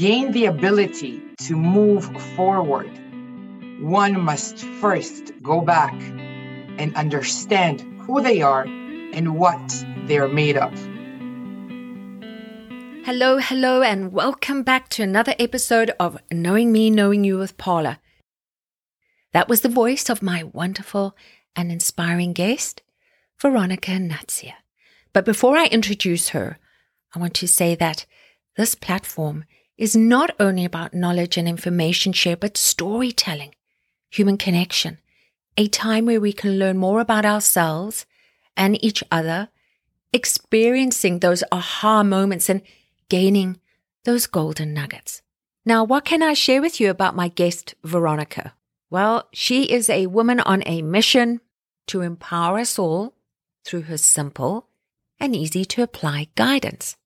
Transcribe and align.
gain 0.00 0.32
the 0.32 0.46
ability 0.46 1.20
to 1.36 1.54
move 1.54 2.06
forward, 2.34 2.88
one 3.82 4.18
must 4.18 4.56
first 4.80 5.30
go 5.42 5.60
back 5.60 5.92
and 6.78 6.96
understand 6.96 7.82
who 8.00 8.22
they 8.22 8.40
are 8.40 8.62
and 8.62 9.36
what 9.36 9.84
they're 10.06 10.26
made 10.26 10.56
of. 10.56 10.72
Hello, 13.04 13.36
hello, 13.36 13.82
and 13.82 14.10
welcome 14.10 14.62
back 14.62 14.88
to 14.88 15.02
another 15.02 15.34
episode 15.38 15.92
of 16.00 16.16
Knowing 16.32 16.72
Me, 16.72 16.88
Knowing 16.88 17.22
You 17.22 17.36
with 17.36 17.58
Paula. 17.58 18.00
That 19.34 19.50
was 19.50 19.60
the 19.60 19.68
voice 19.68 20.08
of 20.08 20.22
my 20.22 20.44
wonderful 20.44 21.14
and 21.54 21.70
inspiring 21.70 22.32
guest, 22.32 22.80
Veronica 23.38 23.90
Natsia. 23.90 24.54
But 25.12 25.26
before 25.26 25.58
I 25.58 25.66
introduce 25.66 26.30
her, 26.30 26.58
I 27.14 27.18
want 27.18 27.34
to 27.34 27.46
say 27.46 27.74
that 27.74 28.06
this 28.56 28.74
platform 28.74 29.44
is 29.80 29.96
not 29.96 30.30
only 30.38 30.62
about 30.62 30.92
knowledge 30.92 31.38
and 31.38 31.48
information 31.48 32.12
share, 32.12 32.36
but 32.36 32.58
storytelling, 32.58 33.54
human 34.10 34.36
connection, 34.36 34.98
a 35.56 35.66
time 35.68 36.04
where 36.04 36.20
we 36.20 36.34
can 36.34 36.58
learn 36.58 36.76
more 36.76 37.00
about 37.00 37.24
ourselves 37.24 38.04
and 38.54 38.82
each 38.84 39.02
other, 39.10 39.48
experiencing 40.12 41.18
those 41.18 41.42
aha 41.50 42.02
moments 42.02 42.50
and 42.50 42.60
gaining 43.08 43.58
those 44.04 44.26
golden 44.26 44.74
nuggets. 44.74 45.22
Now, 45.64 45.82
what 45.82 46.04
can 46.04 46.22
I 46.22 46.34
share 46.34 46.60
with 46.60 46.78
you 46.78 46.90
about 46.90 47.16
my 47.16 47.28
guest, 47.28 47.74
Veronica? 47.82 48.52
Well, 48.90 49.28
she 49.32 49.64
is 49.64 49.88
a 49.88 50.08
woman 50.08 50.40
on 50.40 50.62
a 50.66 50.82
mission 50.82 51.40
to 51.86 52.02
empower 52.02 52.58
us 52.58 52.78
all 52.78 53.14
through 53.64 53.82
her 53.82 53.96
simple 53.96 54.68
and 55.18 55.34
easy 55.34 55.64
to 55.64 55.82
apply 55.82 56.28
guidance. 56.34 56.96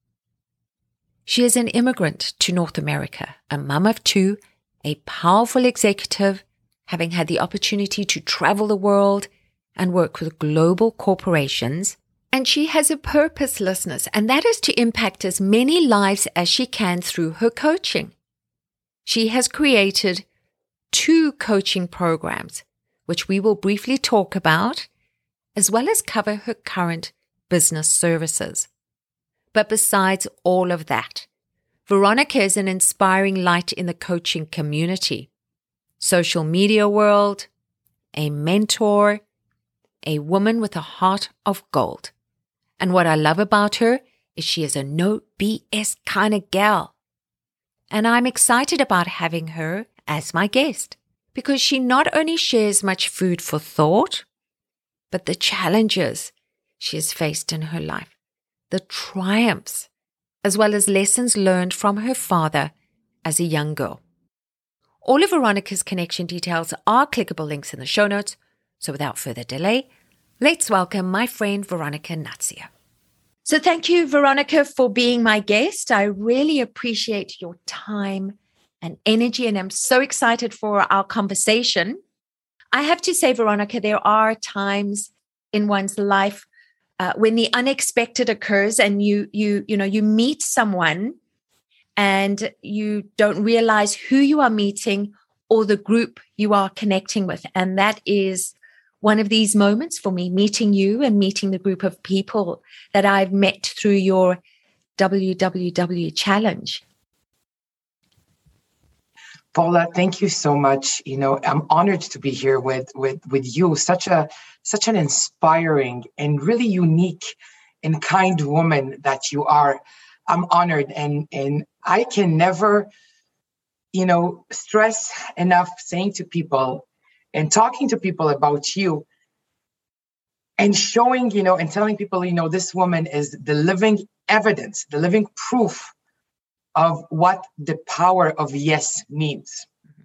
She 1.25 1.45
is 1.45 1.57
an 1.57 1.69
immigrant 1.69 2.35
to 2.41 2.53
North 2.53 2.77
America, 2.77 3.37
a 3.51 3.57
mum 3.57 3.87
of 3.87 4.05
two, 4.05 4.37
a 4.85 4.97
powerful 5.07 5.65
executive, 5.65 6.45
having 6.87 7.13
had 7.13 7.29
the 7.29 7.41
opportunity 7.41 8.05
to 8.05 8.21
travel 8.21 8.67
the 8.67 8.77
world 8.77 9.29
and 9.75 9.93
work 9.93 10.21
with 10.21 10.39
global 10.39 10.93
corporations. 10.93 11.97
And 12.31 12.47
she 12.47 12.67
has 12.67 12.91
a 12.91 12.97
purposelessness, 12.97 14.07
and 14.13 14.29
that 14.29 14.45
is 14.45 14.61
to 14.61 14.79
impact 14.79 15.25
as 15.25 15.41
many 15.41 15.87
lives 15.87 16.29
as 16.37 16.49
she 16.49 16.67
can 16.67 17.01
through 17.01 17.31
her 17.33 17.51
coaching. 17.51 18.13
She 19.05 19.29
has 19.29 19.49
created 19.49 20.25
two 20.93 21.33
coaching 21.33 21.89
programs, 21.89 22.65
which 23.07 23.29
we 23.29 23.41
will 23.41 23.55
briefly 23.55 23.97
talk 23.97 24.37
about, 24.37 24.89
as 25.57 25.71
well 25.71 25.89
as 25.89 26.03
cover 26.03 26.35
her 26.35 26.55
current 26.55 27.13
business 27.49 27.89
services. 27.89 28.69
But 29.55 29.69
besides 29.69 30.27
all 30.43 30.71
of 30.73 30.87
that, 30.87 31.27
Veronica 31.87 32.43
is 32.43 32.57
an 32.57 32.69
inspiring 32.69 33.37
light 33.37 33.73
in 33.73 33.87
the 33.87 33.95
coaching 33.95 34.47
community, 34.47 35.31
social 35.99 36.45
media 36.45 36.89
world, 36.89 37.47
a 38.15 38.31
mentor, 38.31 39.21
a 40.07 40.19
woman 40.19 40.61
with 40.61 40.75
a 40.77 40.81
heart 40.81 41.29
of 41.47 41.63
gold. 41.71 42.11
And 42.81 42.93
what 42.93 43.07
I 43.07 43.15
love 43.15 43.39
about 43.39 43.77
her 43.77 44.01
is 44.35 44.45
she 44.45 44.65
is 44.65 44.75
a 44.75 44.83
no 44.83 45.21
BS 45.39 45.97
kind 46.05 46.35
of 46.35 46.51
gal. 46.51 46.95
And 47.91 48.09
I'm 48.09 48.27
excited 48.27 48.81
about 48.81 49.07
having 49.07 49.49
her 49.49 49.87
as 50.09 50.35
my 50.35 50.49
guest 50.49 50.97
because 51.33 51.61
she 51.61 51.79
not 51.79 52.09
only 52.15 52.37
shares 52.37 52.83
much 52.83 53.09
food 53.09 53.41
for 53.41 53.61
thought, 53.61 54.25
but 55.13 55.27
the 55.27 55.35
challenges 55.35 56.33
she 56.77 56.97
has 56.97 57.13
faced 57.13 57.53
in 57.53 57.63
her 57.63 57.81
life 57.81 58.14
the 58.75 58.81
triumphs, 58.81 59.89
as 60.43 60.59
well 60.59 60.75
as 60.75 60.89
lessons 60.89 61.37
learned 61.37 61.73
from 61.73 61.99
her 61.99 62.13
father 62.13 62.73
as 63.25 63.39
a 63.39 63.45
young 63.45 63.73
girl. 63.73 64.01
All 65.01 65.23
of 65.23 65.31
Veronica's 65.31 65.85
connection 65.85 66.27
details 66.27 66.75
are 66.85 67.07
clickable 67.07 67.47
links 67.47 67.73
in 67.73 67.79
the 67.79 67.87
show 67.87 68.09
notes. 68.09 68.37
So 68.81 68.91
without 68.91 69.17
further 69.17 69.45
delay, 69.45 69.89
let's 70.41 70.69
welcome 70.69 71.09
my 71.09 71.29
friend 71.29 71.65
Veronica 71.65 72.15
Natsia. 72.15 72.65
So 73.45 73.61
thank 73.61 73.89
you, 73.89 74.09
Veronica, 74.09 74.65
for 74.65 74.91
being 74.91 75.23
my 75.23 75.39
guest. 75.39 75.93
I 75.93 76.03
really 76.03 76.61
appreciate 76.61 77.41
your 77.41 77.57
time 77.67 78.41
and 78.83 78.97
energy, 79.07 79.47
and 79.47 79.57
I'm 79.57 79.71
so 79.71 80.01
excited 80.01 80.53
for 80.53 80.93
our 80.93 81.05
conversation. 81.05 82.03
I 82.73 82.83
have 82.83 83.01
to 83.03 83.15
say, 83.15 83.35
Veronica, 83.35 83.79
there 83.79 84.05
are 84.05 84.35
times 84.35 85.13
in 85.53 85.69
one's 85.69 85.97
life 85.97 86.45
uh, 87.01 87.13
when 87.17 87.35
the 87.35 87.49
unexpected 87.53 88.29
occurs 88.29 88.79
and 88.79 89.03
you 89.03 89.29
you 89.33 89.65
you 89.67 89.77
know 89.77 89.85
you 89.85 90.03
meet 90.03 90.43
someone 90.43 91.15
and 91.97 92.53
you 92.63 93.05
don't 93.17 93.43
realize 93.43 93.95
who 93.95 94.17
you 94.17 94.41
are 94.41 94.51
meeting 94.51 95.13
or 95.49 95.65
the 95.65 95.77
group 95.77 96.21
you 96.37 96.55
are 96.55 96.71
connecting 96.71 97.27
with 97.27 97.45
and 97.55 97.79
that 97.79 98.01
is 98.07 98.55
one 99.01 99.21
of 99.21 99.29
these 99.29 99.55
moments 99.55 99.99
for 99.99 100.11
me 100.11 100.31
meeting 100.31 100.73
you 100.73 101.03
and 101.03 101.19
meeting 101.19 101.51
the 101.51 101.59
group 101.59 101.83
of 101.83 102.03
people 102.03 102.63
that 102.95 103.05
I've 103.05 103.33
met 103.33 103.67
through 103.67 104.01
your 104.13 104.39
WWW 104.97 106.17
challenge. 106.17 106.83
Paula, 109.53 109.89
thank 109.95 110.23
you 110.23 110.29
so 110.29 110.57
much. 110.57 111.03
You 111.05 111.19
know, 111.19 111.39
I'm 111.45 111.67
honored 111.69 112.01
to 112.01 112.19
be 112.19 112.31
here 112.31 112.59
with 112.59 112.91
with 112.95 113.21
with 113.31 113.57
you. 113.57 113.77
Such 113.77 114.07
a 114.07 114.29
such 114.65 114.89
an 114.89 114.97
inspiring 114.97 116.05
and 116.19 116.43
really 116.43 116.67
unique 116.67 117.25
and 117.83 118.03
kind 118.03 118.41
woman 118.41 118.99
that 119.03 119.31
you 119.31 119.45
are. 119.45 119.81
I'm 120.27 120.47
honored 120.51 120.91
and 120.91 121.29
and 121.31 121.65
I 121.85 122.05
can 122.05 122.37
never, 122.37 122.89
you 123.93 124.07
know, 124.07 124.47
stress 124.51 125.13
enough 125.37 125.71
saying 125.79 126.15
to 126.15 126.25
people 126.25 126.89
and 127.33 127.53
talking 127.53 127.91
to 127.91 127.99
people 127.99 128.31
about 128.31 128.75
you 128.75 129.07
and 130.57 130.75
showing, 130.75 131.31
you 131.31 131.43
know, 131.43 131.57
and 131.57 131.71
telling 131.71 131.97
people, 131.97 132.25
you 132.25 132.33
know, 132.33 132.49
this 132.49 132.75
woman 132.75 133.07
is 133.07 133.37
the 133.43 133.55
living 133.55 133.99
evidence, 134.29 134.87
the 134.91 134.99
living 134.99 135.27
proof 135.37 135.93
of 136.75 137.05
what 137.11 137.45
the 137.59 137.77
power 137.87 138.31
of 138.31 138.55
yes 138.55 139.05
means. 139.11 139.67
Mm-hmm. 139.87 140.03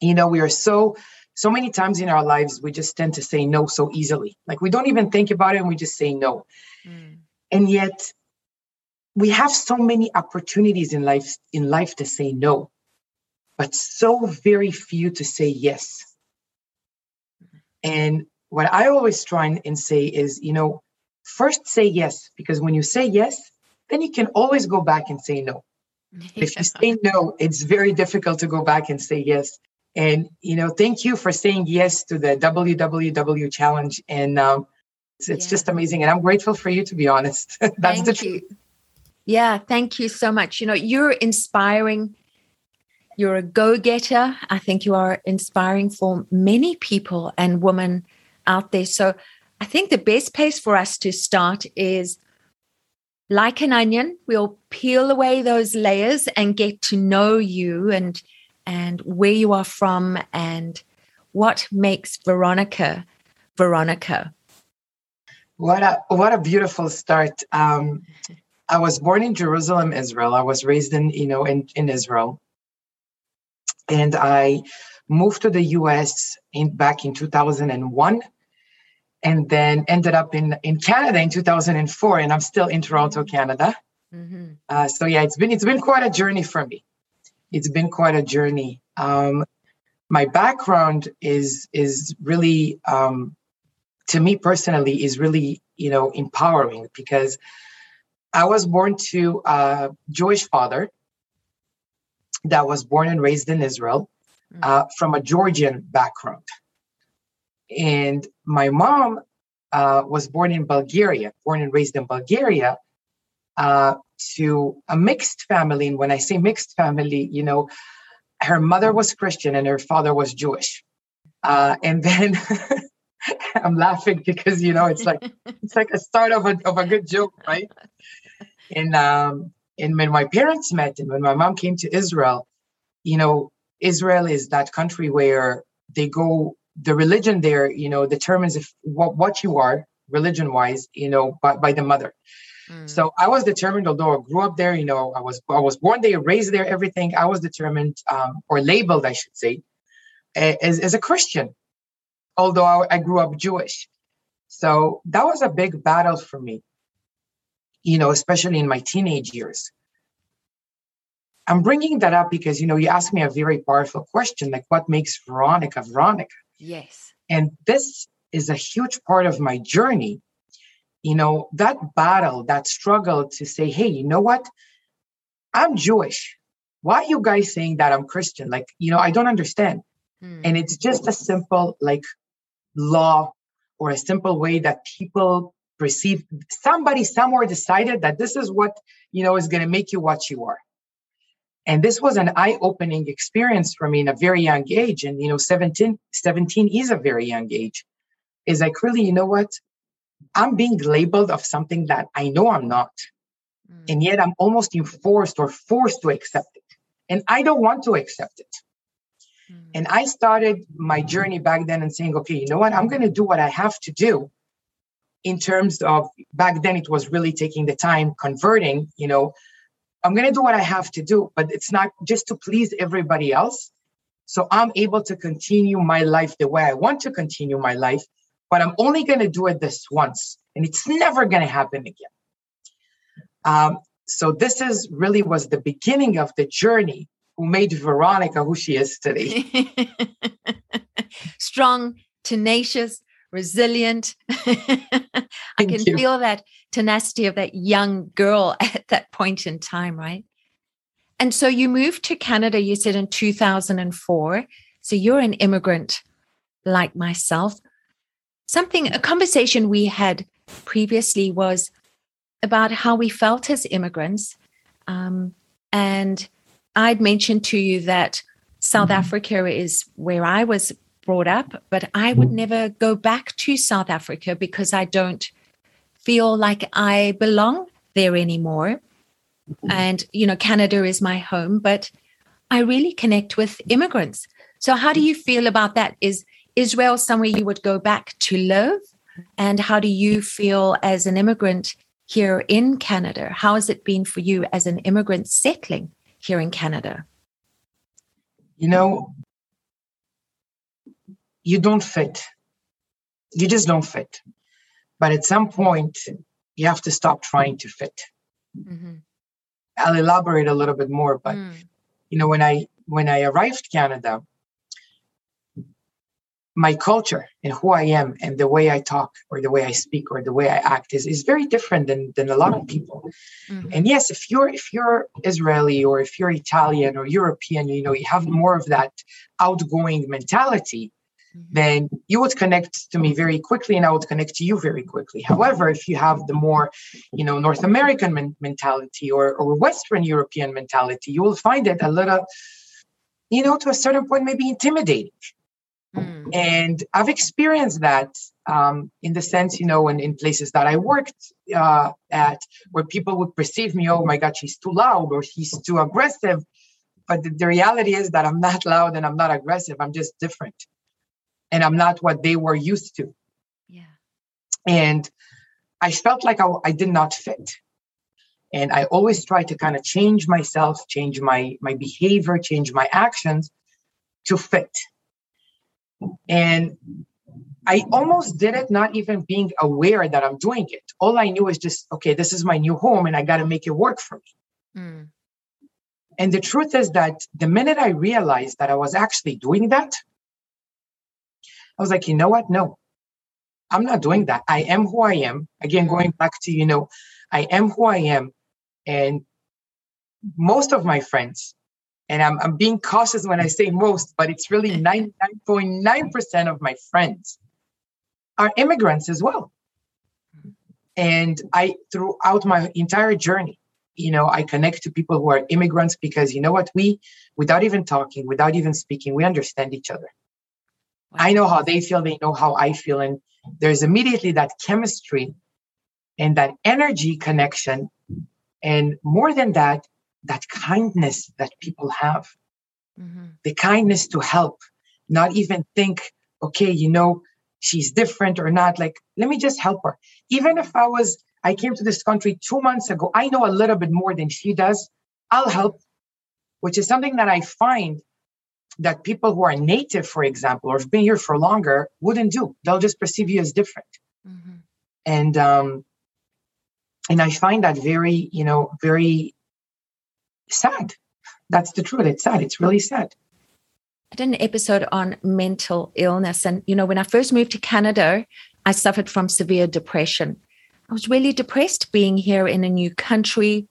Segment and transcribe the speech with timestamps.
[0.00, 0.96] You know, we are so
[1.36, 4.36] so many times in our lives we just tend to say no so easily.
[4.46, 6.46] Like we don't even think about it and we just say no.
[6.84, 7.18] Mm.
[7.52, 8.12] And yet
[9.14, 12.70] we have so many opportunities in life in life to say no,
[13.58, 16.02] but so very few to say yes.
[17.82, 20.82] And what I always try and say is, you know,
[21.22, 23.50] first say yes, because when you say yes,
[23.90, 25.64] then you can always go back and say no.
[26.12, 26.28] Yeah.
[26.34, 29.58] If you say no, it's very difficult to go back and say yes.
[29.96, 34.02] And you know, thank you for saying yes to the WWW challenge.
[34.08, 34.66] And um,
[35.18, 35.50] it's, it's yeah.
[35.50, 36.02] just amazing.
[36.02, 37.56] And I'm grateful for you, to be honest.
[37.60, 38.42] That's thank the truth.
[39.24, 40.60] Yeah, thank you so much.
[40.60, 42.14] You know, you're inspiring.
[43.16, 44.36] You're a go getter.
[44.50, 48.04] I think you are inspiring for many people and women
[48.46, 48.86] out there.
[48.86, 49.14] So
[49.60, 52.18] I think the best place for us to start is
[53.28, 58.22] like an onion, we'll peel away those layers and get to know you and
[58.66, 60.82] and where you are from and
[61.32, 63.06] what makes Veronica
[63.56, 64.34] Veronica.
[65.56, 67.42] What a what a beautiful start.
[67.52, 68.02] Um,
[68.68, 70.34] I was born in Jerusalem, Israel.
[70.34, 72.40] I was raised in you know in, in Israel,
[73.88, 74.62] and I
[75.08, 76.36] moved to the U.S.
[76.52, 78.22] in back in 2001
[79.22, 83.74] and then ended up in in Canada in 2004, and I'm still in Toronto, Canada.
[84.14, 84.52] Mm-hmm.
[84.68, 86.84] Uh, so yeah, it's been it's been quite a journey for me.
[87.56, 88.82] It's been quite a journey.
[88.98, 89.44] Um,
[90.10, 93.34] my background is is really um,
[94.08, 97.38] to me personally is really you know empowering because
[98.34, 100.90] I was born to a Jewish father
[102.44, 104.10] that was born and raised in Israel
[104.52, 104.58] mm.
[104.62, 106.46] uh, from a Georgian background.
[107.74, 109.20] And my mom
[109.72, 112.76] uh, was born in Bulgaria, born and raised in Bulgaria,
[113.56, 113.94] uh,
[114.36, 115.88] to a mixed family.
[115.88, 117.68] And when I say mixed family, you know,
[118.40, 120.84] her mother was Christian and her father was Jewish.
[121.42, 122.38] Uh, and then
[123.54, 125.22] I'm laughing because you know it's like
[125.62, 127.70] it's like a start of a of a good joke, right?
[128.74, 132.46] And um, and when my parents met and when my mom came to Israel,
[133.04, 133.50] you know,
[133.80, 135.62] Israel is that country where
[135.94, 136.56] they go.
[136.82, 141.38] The religion there, you know, determines if what what you are religion wise, you know,
[141.42, 142.14] by, by the mother.
[142.70, 142.88] Mm.
[142.88, 145.76] So I was determined, although I grew up there, you know, I was I was
[145.76, 147.14] born there, raised there, everything.
[147.14, 149.62] I was determined, um, or labeled, I should say,
[150.34, 151.54] as, as a Christian,
[152.36, 153.88] although I, I grew up Jewish.
[154.48, 156.62] So that was a big battle for me,
[157.82, 159.70] you know, especially in my teenage years.
[161.48, 164.64] I'm bringing that up because, you know, you asked me a very powerful question like,
[164.68, 166.34] what makes Veronica Veronica?
[166.58, 167.12] Yes.
[167.30, 170.20] And this is a huge part of my journey
[171.06, 174.44] you know, that battle, that struggle to say, hey, you know what?
[175.54, 176.36] I'm Jewish.
[176.82, 178.50] Why are you guys saying that I'm Christian?
[178.50, 179.82] Like, you know, I don't understand.
[180.20, 180.40] Hmm.
[180.42, 182.02] And it's just a simple, like,
[182.74, 183.32] law
[183.78, 188.76] or a simple way that people perceive somebody somewhere decided that this is what,
[189.12, 190.58] you know, is going to make you what you are.
[191.66, 195.04] And this was an eye opening experience for me in a very young age.
[195.04, 197.84] And, you know, 17, 17 is a very young age.
[198.44, 199.52] Is like, really, you know what?
[200.34, 202.92] I'm being labeled of something that I know I'm not.
[203.70, 203.84] Mm.
[203.90, 206.62] And yet I'm almost enforced or forced to accept it.
[207.08, 208.56] And I don't want to accept it.
[209.52, 209.70] Mm.
[209.74, 212.72] And I started my journey back then and saying, okay, you know what?
[212.72, 214.30] I'm going to do what I have to do
[215.24, 219.32] in terms of back then it was really taking the time converting, you know,
[220.04, 222.72] I'm going to do what I have to do, but it's not just to please
[222.78, 223.72] everybody else.
[224.26, 228.04] So I'm able to continue my life the way I want to continue my life
[228.50, 231.80] but I'm only going to do it this once, and it's never going to happen
[231.80, 231.94] again.
[233.44, 238.54] Um, so this is really was the beginning of the journey who made Veronica who
[238.54, 239.44] she is today.
[241.38, 243.02] Strong, tenacious,
[243.32, 244.14] resilient.
[244.30, 245.26] I
[245.58, 245.96] can you.
[245.96, 246.42] feel that
[246.72, 250.24] tenacity of that young girl at that point in time, right?
[251.18, 254.44] And so you moved to Canada, you said in 2004.
[254.82, 256.02] So you're an immigrant
[256.64, 257.54] like myself
[258.46, 260.26] something, a conversation we had
[260.64, 261.70] previously was
[262.42, 264.36] about how we felt as immigrants.
[264.86, 265.34] Um,
[265.72, 266.28] and
[266.74, 268.22] I'd mentioned to you that
[268.60, 268.98] South mm-hmm.
[268.98, 270.72] Africa is where I was
[271.04, 272.36] brought up, but I would mm-hmm.
[272.36, 275.30] never go back to South Africa because I don't
[275.94, 278.80] feel like I belong there anymore.
[279.50, 279.70] Mm-hmm.
[279.70, 281.90] And, you know, Canada is my home, but
[282.50, 284.26] I really connect with immigrants.
[284.58, 285.96] So, how do you feel about that?
[286.00, 286.24] Is
[286.56, 288.80] Israel somewhere you would go back to live?
[289.38, 291.74] And how do you feel as an immigrant
[292.06, 293.30] here in Canada?
[293.32, 297.04] How has it been for you as an immigrant settling here in Canada?
[298.56, 299.14] You know,
[301.44, 302.24] you don't fit.
[303.32, 304.20] You just don't fit.
[304.98, 305.98] But at some point,
[306.56, 308.00] you have to stop trying to fit.
[308.58, 308.94] Mm-hmm.
[309.78, 311.52] I'll elaborate a little bit more, but mm.
[312.08, 314.22] you know, when I when I arrived Canada,
[316.56, 319.72] my culture and who I am and the way I talk or the way I
[319.72, 322.66] speak or the way I act is, is very different than, than a lot of
[322.66, 323.10] people.
[323.50, 323.68] Mm-hmm.
[323.74, 327.92] And yes, if you're if you're Israeli or if you're Italian or European, you know,
[327.92, 328.92] you have more of that
[329.38, 330.92] outgoing mentality,
[331.36, 331.52] mm-hmm.
[331.52, 334.82] then you would connect to me very quickly and I would connect to you very
[334.82, 335.20] quickly.
[335.20, 336.70] However, if you have the more,
[337.12, 341.82] you know, North American men- mentality or, or Western European mentality, you will find it
[341.82, 342.24] a little,
[343.28, 345.10] you know, to a certain point, maybe intimidating
[345.96, 346.34] Mm.
[346.34, 348.14] And I've experienced that
[348.48, 352.84] um, in the sense, you know, in, in places that I worked uh, at where
[352.84, 356.44] people would perceive me, oh my God, she's too loud or he's too aggressive.
[357.08, 359.76] But the, the reality is that I'm not loud and I'm not aggressive.
[359.80, 360.54] I'm just different.
[361.50, 363.14] And I'm not what they were used to.
[363.68, 363.82] Yeah.
[364.66, 365.08] And
[365.80, 367.50] I felt like I, I did not fit.
[368.52, 372.88] And I always try to kind of change myself, change my my behavior, change my
[372.92, 373.50] actions
[374.26, 374.70] to fit
[376.28, 376.76] and
[377.66, 380.84] I almost did it not even being aware that I'm doing it.
[381.00, 383.46] All I knew is just, okay, this is my new home and I got to
[383.46, 384.80] make it work for me.
[384.82, 385.08] Mm.
[386.18, 389.92] And the truth is that the minute I realized that I was actually doing that,
[391.78, 392.48] I was like, you know what?
[392.48, 392.78] No,
[393.70, 394.42] I'm not doing that.
[394.48, 395.48] I am who I am.
[395.60, 396.88] Again, going back to, you know,
[397.30, 398.32] I am who I am.
[398.86, 399.22] And
[400.36, 401.54] most of my friends
[402.08, 406.76] and I'm, I'm being cautious when I say most, but it's really 99.9% of my
[406.90, 407.38] friends
[408.38, 409.52] are immigrants as well.
[410.96, 413.58] And I, throughout my entire journey,
[413.96, 416.70] you know, I connect to people who are immigrants because you know what?
[416.74, 417.00] We,
[417.36, 420.08] without even talking, without even speaking, we understand each other.
[421.10, 421.18] Wow.
[421.20, 423.00] I know how they feel, they know how I feel.
[423.00, 423.20] And
[423.58, 425.34] there's immediately that chemistry
[426.18, 427.90] and that energy connection.
[428.62, 429.86] And more than that,
[430.26, 432.28] that kindness that people have,
[432.98, 433.26] mm-hmm.
[433.44, 434.60] the kindness to help,
[435.08, 437.22] not even think, okay, you know,
[437.60, 438.78] she's different or not.
[438.78, 439.98] Like, let me just help her.
[440.30, 443.50] Even if I was, I came to this country two months ago, I know a
[443.50, 444.90] little bit more than she does.
[445.30, 445.80] I'll help,
[446.60, 448.00] which is something that I find
[448.78, 452.54] that people who are native, for example, or have been here for longer wouldn't do.
[452.64, 453.88] They'll just perceive you as different.
[454.26, 454.56] Mm-hmm.
[455.06, 455.84] And um,
[457.08, 459.35] and I find that very, you know, very
[460.50, 460.94] sad.
[461.50, 462.06] That's the truth.
[462.06, 462.42] It's sad.
[462.42, 463.14] It's really sad.
[464.12, 466.46] I did an episode on mental illness.
[466.46, 468.26] And, you know, when I first moved to Canada,
[468.64, 470.36] I suffered from severe depression.
[470.88, 473.66] I was really depressed being here in a new country.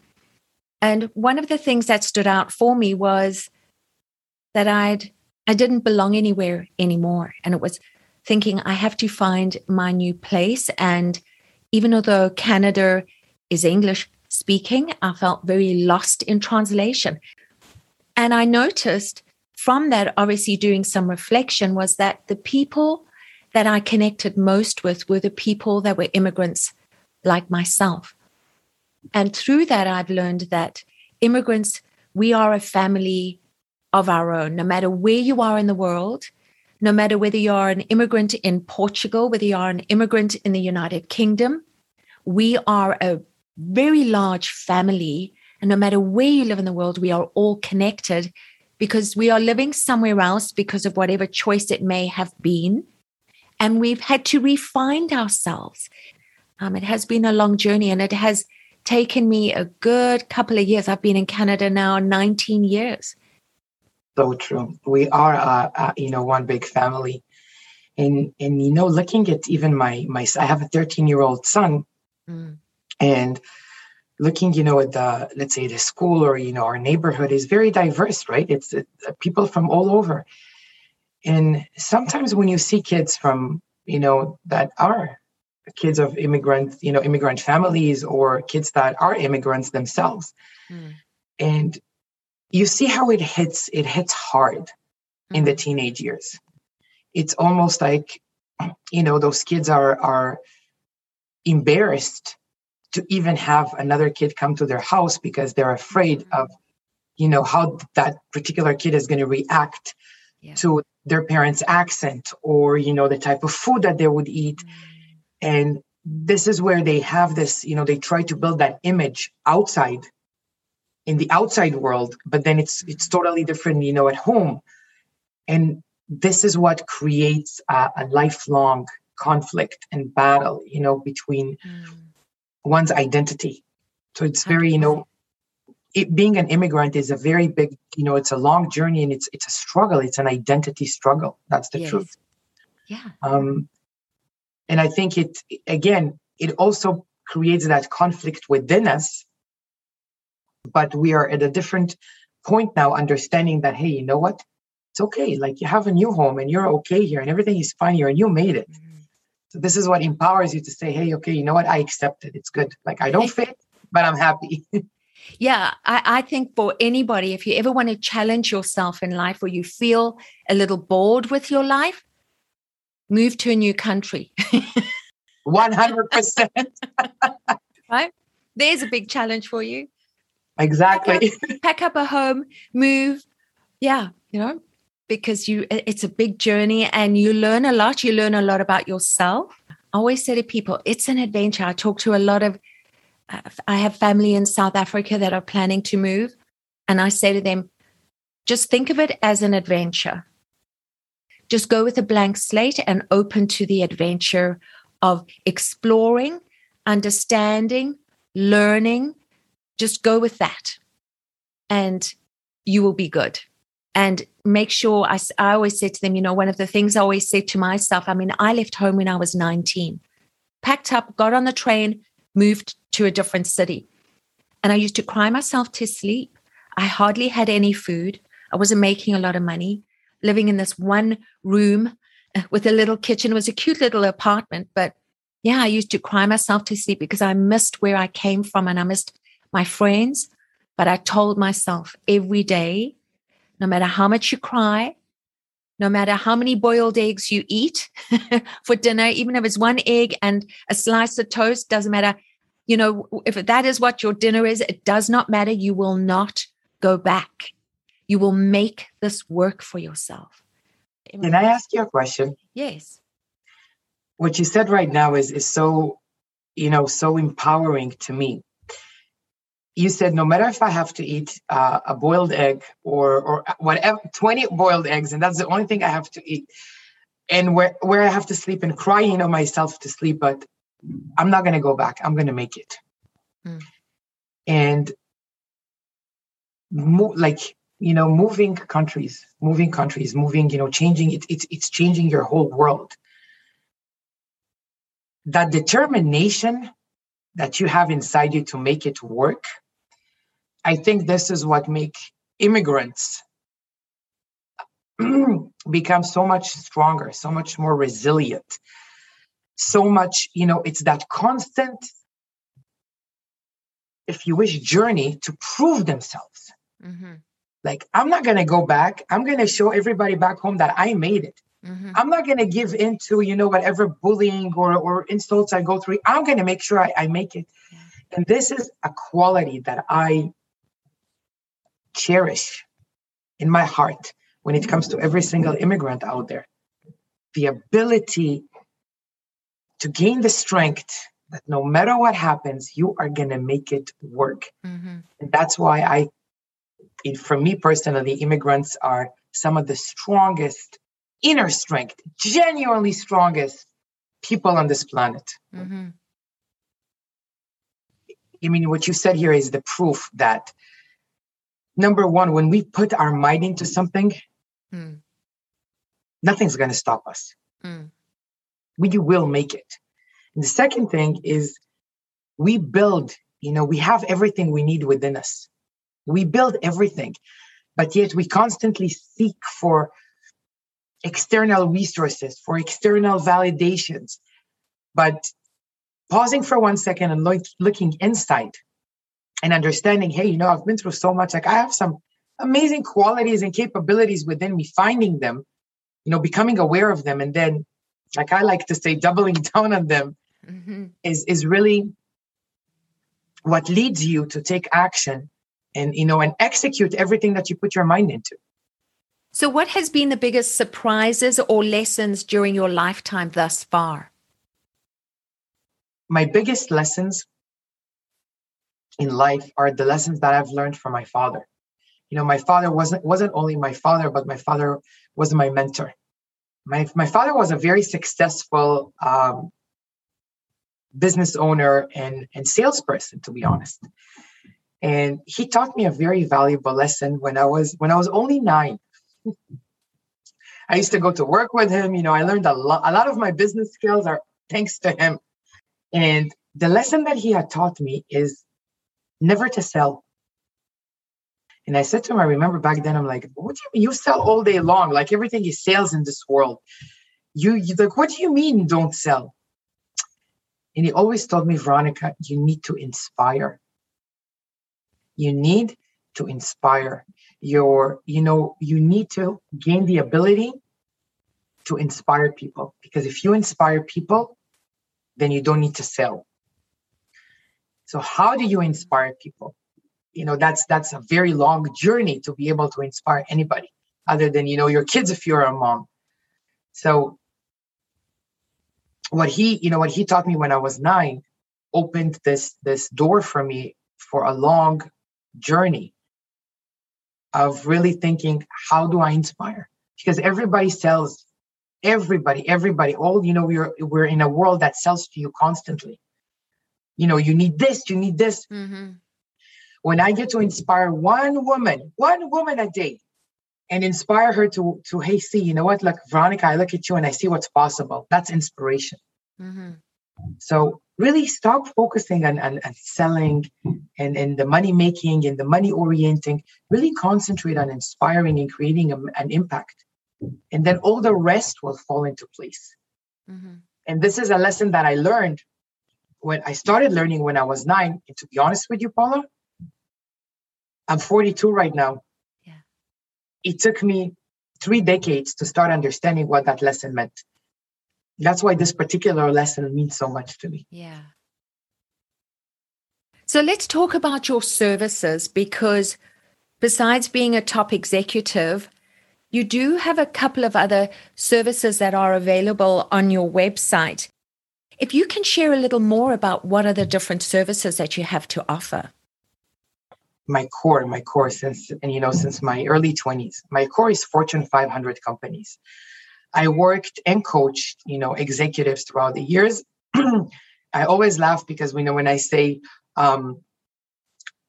[0.82, 3.50] And one of the things that stood out for me was
[4.54, 5.12] that I'd
[5.48, 7.36] I didn't belong anywhere anymore.
[7.44, 7.80] And it was
[8.26, 10.70] thinking I have to find my new place.
[10.78, 11.20] And
[11.72, 13.04] even though Canada
[13.50, 17.20] is English speaking, I felt very lost in translation.
[18.16, 19.24] And I noticed
[19.54, 23.06] from that, obviously doing some reflection, was that the people
[23.54, 26.74] that I connected most with were the people that were immigrants
[27.24, 28.16] like myself.
[29.14, 30.84] And through that, I've learned that
[31.22, 31.82] immigrants,
[32.14, 33.40] we are a family
[33.94, 36.26] of our own, no matter where you are in the world,
[36.82, 40.52] no matter whether you are an immigrant in Portugal, whether you are an immigrant in
[40.52, 41.64] the United Kingdom,
[42.26, 43.22] we are a
[43.58, 45.34] very large family.
[45.62, 48.34] And no matter where you live in the world, we are all connected
[48.78, 52.84] because we are living somewhere else because of whatever choice it may have been.
[53.60, 55.90] And we've had to refine ourselves.
[56.60, 58.46] Um, it has been a long journey and it has
[58.84, 60.88] taken me a good couple of years.
[60.88, 63.16] I've been in Canada now 19 years.
[64.18, 64.78] So true.
[64.86, 67.24] We are, uh, uh, you know, one big family.
[67.98, 71.46] And, and, you know, looking at even my, my, I have a 13 year old
[71.46, 71.86] son.
[72.30, 72.58] Mm
[73.00, 73.40] and
[74.20, 77.46] looking you know at the let's say the school or you know our neighborhood is
[77.46, 78.84] very diverse right it's uh,
[79.20, 80.26] people from all over
[81.26, 85.20] and sometimes when you see kids from you know that are
[85.76, 90.34] kids of immigrant you know immigrant families or kids that are immigrants themselves
[90.70, 90.94] mm.
[91.40, 91.78] and
[92.52, 94.70] you see how it hits it hits hard
[95.34, 95.58] in the hmm.
[95.58, 96.40] teenage years
[97.14, 98.22] it's almost like
[98.92, 100.40] you know those kids are are
[101.44, 102.38] embarrassed
[102.96, 106.50] to even have another kid come to their house because they're afraid of
[107.18, 109.94] you know how that particular kid is going to react
[110.42, 110.56] yeah.
[110.56, 114.64] to their parents accent or you know the type of food that they would eat.
[115.42, 119.34] And this is where they have this you know they try to build that image
[119.46, 120.04] outside
[121.06, 124.62] in the outside world but then it's it's totally different you know at home.
[125.50, 128.88] And this is what creates a, a lifelong
[129.20, 132.06] conflict and battle you know between mm
[132.66, 133.64] one's identity.
[134.16, 135.08] So it's very, you know,
[135.94, 139.14] it, being an immigrant is a very big, you know, it's a long journey and
[139.14, 140.00] it's it's a struggle.
[140.00, 141.38] It's an identity struggle.
[141.50, 141.90] That's the yes.
[141.90, 142.18] truth.
[142.88, 143.10] Yeah.
[143.22, 143.70] Um,
[144.68, 149.26] and I think it again, it also creates that conflict within us.
[150.74, 151.96] But we are at a different
[152.46, 154.42] point now, understanding that hey, you know what?
[154.92, 155.38] It's okay.
[155.38, 158.08] Like you have a new home and you're okay here and everything is fine here
[158.08, 158.70] and you made it.
[158.72, 158.85] Mm-hmm
[159.56, 161.66] so this is what empowers you to say, hey, okay, you know what?
[161.66, 162.36] I accept it.
[162.36, 162.74] It's good.
[162.86, 163.56] Like I don't fit,
[163.90, 164.66] but I'm happy.
[165.40, 169.42] yeah, I, I think for anybody, if you ever want to challenge yourself in life
[169.42, 170.18] or you feel
[170.50, 172.04] a little bored with your life,
[173.10, 174.34] move to a new country.
[175.48, 176.50] 100%.
[177.90, 178.12] right?
[178.58, 179.88] There's a big challenge for you.
[180.60, 181.30] Exactly.
[181.30, 182.44] Pack up, pack up a home,
[182.74, 183.24] move.
[183.80, 184.60] Yeah, you know,
[185.08, 188.04] because you it's a big journey and you learn a lot.
[188.04, 189.62] You learn a lot about yourself.
[189.70, 191.66] I always say to people it's an adventure.
[191.66, 192.60] I talk to a lot of
[193.30, 196.36] uh, i have family in south africa that are planning to move
[196.88, 197.72] and i say to them
[198.46, 200.26] just think of it as an adventure.
[201.50, 204.60] Just go with a blank slate and open to the adventure
[205.02, 206.40] of exploring
[206.86, 207.98] understanding
[208.36, 209.16] learning.
[209.78, 210.78] Just go with that
[211.70, 212.14] and
[212.66, 213.40] you will be good
[213.96, 216.96] and make sure I, I always say to them, you know, one of the things
[216.96, 220.02] I always say to myself, I mean, I left home when I was 19,
[220.62, 222.02] packed up, got on the train,
[222.36, 223.88] moved to a different city.
[224.62, 226.38] And I used to cry myself to sleep.
[226.76, 228.20] I hardly had any food.
[228.52, 229.84] I wasn't making a lot of money,
[230.22, 231.98] living in this one room
[232.36, 233.32] uh, with a little kitchen.
[233.32, 234.94] It was a cute little apartment, but
[235.42, 238.68] yeah, I used to cry myself to sleep because I missed where I came from
[238.68, 239.18] and I missed
[239.54, 240.28] my friends.
[240.78, 242.96] But I told myself every day,
[243.60, 244.96] no matter how much you cry,
[245.80, 247.90] no matter how many boiled eggs you eat
[248.64, 252.18] for dinner, even if it's one egg and a slice of toast, doesn't matter.
[252.66, 255.52] You know, if that is what your dinner is, it does not matter.
[255.52, 256.46] You will not
[256.82, 257.52] go back.
[258.08, 260.44] You will make this work for yourself.
[261.10, 262.36] Can I ask you a question?
[262.54, 263.00] Yes.
[264.18, 266.00] What you said right now is is so,
[266.56, 268.44] you know, so empowering to me
[269.76, 273.44] you said no matter if I have to eat uh, a boiled egg or or
[273.60, 276.50] whatever, twenty boiled eggs, and that's the only thing I have to eat,
[277.30, 280.46] and where where I have to sleep and crying on myself to sleep, but
[281.18, 282.00] I'm not gonna go back.
[282.04, 282.78] I'm gonna make it,
[283.46, 283.62] mm.
[284.48, 284.92] and
[286.72, 291.26] mo- like you know, moving countries, moving countries, moving, you know, changing it.
[291.28, 292.94] It's it's changing your whole world.
[295.26, 296.70] That determination
[297.36, 299.44] that you have inside you to make it work
[300.66, 301.96] I think this is what make
[302.40, 303.22] immigrants
[305.70, 308.46] become so much stronger, so much more resilient,
[309.56, 311.86] so much, you know, it's that constant,
[314.08, 316.52] if you wish, journey to prove themselves.
[316.84, 317.14] Mm-hmm.
[317.64, 319.04] Like, I'm not going to go back.
[319.10, 321.40] I'm going to show everybody back home that I made it.
[321.64, 321.92] Mm-hmm.
[321.96, 325.62] I'm not going to give in to, you know, whatever bullying or, or insults I
[325.62, 326.00] go through.
[326.06, 327.48] I'm going to make sure I, I make it.
[327.72, 327.80] Yeah.
[328.18, 330.32] And this is a quality that I
[331.96, 332.64] cherish
[333.40, 336.46] in my heart when it comes to every single immigrant out there
[337.36, 338.44] the ability
[339.82, 343.92] to gain the strength that no matter what happens, you are going to make it
[344.02, 344.46] work.
[344.66, 344.98] Mm-hmm.
[345.20, 346.08] And that's why I,
[347.18, 350.80] for me personally, immigrants are some of the strongest
[351.22, 353.66] inner strength, genuinely strongest
[354.24, 355.30] people on this planet.
[355.54, 355.88] Mm-hmm.
[358.44, 360.52] I mean, what you said here is the proof that
[361.78, 364.14] number one, when we put our mind into something,
[364.74, 365.00] mm.
[366.24, 367.34] nothing's going to stop us.
[367.64, 367.92] Mm.
[368.78, 369.74] We will make it.
[370.36, 371.58] And the second thing is
[372.38, 375.48] we build, you know, we have everything we need within us.
[376.06, 377.16] We build everything,
[377.76, 379.92] but yet we constantly seek for
[381.04, 384.18] external resources, for external validations.
[384.94, 385.26] But
[386.10, 388.52] pausing for one second and look, looking inside,
[389.44, 391.34] and understanding, hey, you know, I've been through so much.
[391.34, 391.98] Like I have some
[392.40, 395.46] amazing qualities and capabilities within me, finding them,
[396.04, 397.66] you know, becoming aware of them, and then,
[398.16, 400.86] like I like to say, doubling down on them mm-hmm.
[401.04, 401.94] is is really
[403.44, 405.30] what leads you to take action
[405.76, 408.38] and you know and execute everything that you put your mind into.
[409.32, 414.12] So, what has been the biggest surprises or lessons during your lifetime thus far?
[416.08, 417.26] My biggest lessons
[419.00, 421.48] in life are the lessons that I've learned from my father.
[422.10, 424.80] You know, my father wasn't wasn't only my father, but my father
[425.16, 425.94] was my mentor.
[426.66, 429.50] My my father was a very successful um,
[430.98, 433.80] business owner and and salesperson, to be honest.
[434.82, 438.40] And he taught me a very valuable lesson when I was when I was only
[438.40, 438.80] nine.
[440.70, 441.96] I used to go to work with him.
[441.96, 442.82] You know, I learned a lot.
[442.86, 445.20] A lot of my business skills are thanks to him.
[445.94, 448.45] And the lesson that he had taught me is
[449.22, 450.04] never to sell.
[451.68, 453.84] And I said to him, I remember back then, I'm like, what do you mean?
[453.84, 456.60] You sell all day long, like everything is sales in this world.
[457.34, 459.34] You, you like, what do you mean don't sell?
[460.76, 463.60] And he always told me, Veronica, you need to inspire.
[465.16, 465.76] You need
[466.16, 467.06] to inspire
[467.42, 470.52] your, you know, you need to gain the ability
[471.66, 472.76] to inspire people.
[472.82, 474.38] Because if you inspire people,
[475.18, 476.26] then you don't need to sell.
[477.96, 479.56] So how do you inspire people?
[480.12, 483.70] You know, that's that's a very long journey to be able to inspire anybody
[484.06, 485.86] other than you know your kids if you're a mom.
[486.74, 487.18] So
[489.12, 491.22] what he, you know, what he taught me when I was nine
[491.74, 494.82] opened this this door for me for a long
[495.40, 495.94] journey
[497.34, 499.70] of really thinking, how do I inspire?
[499.98, 501.26] Because everybody sells,
[501.82, 505.98] everybody, everybody, all you know, we're we're in a world that sells to you constantly
[506.98, 508.46] you know, you need this, you need this.
[508.48, 508.92] Mm-hmm.
[509.82, 513.00] When I get to inspire one woman, one woman a day,
[513.70, 515.84] and inspire her to to hey, see, you know what?
[515.84, 518.08] Look, Veronica, I look at you and I see what's possible.
[518.10, 519.00] That's inspiration.
[519.42, 519.72] Mm-hmm.
[520.40, 523.46] So really stop focusing on, on, on selling
[524.00, 526.44] and, and the money making and the money orienting.
[526.70, 529.84] Really concentrate on inspiring and creating a, an impact.
[530.52, 532.76] And then all the rest will fall into place.
[533.30, 533.56] Mm-hmm.
[533.88, 535.42] And this is a lesson that I learned
[536.26, 538.02] when I started learning when I was nine.
[538.08, 539.24] And to be honest with you, Paula,
[540.88, 542.02] I'm 42 right now.
[542.44, 542.62] Yeah.
[543.44, 544.14] It took me
[544.60, 547.14] three decades to start understanding what that lesson meant.
[548.18, 550.66] That's why this particular lesson means so much to me.
[550.72, 551.02] Yeah.
[553.28, 555.96] So let's talk about your services because
[556.60, 558.68] besides being a top executive,
[559.30, 564.10] you do have a couple of other services that are available on your website.
[564.78, 568.04] If you can share a little more about what are the different services that you
[568.04, 568.92] have to offer
[570.28, 573.36] my core, my core since and you know since my early 20s.
[573.52, 575.60] My core is Fortune 500 companies.
[576.34, 579.64] I worked and coached, you know, executives throughout the years.
[579.96, 582.60] I always laugh because we know when I say
[582.98, 583.42] um,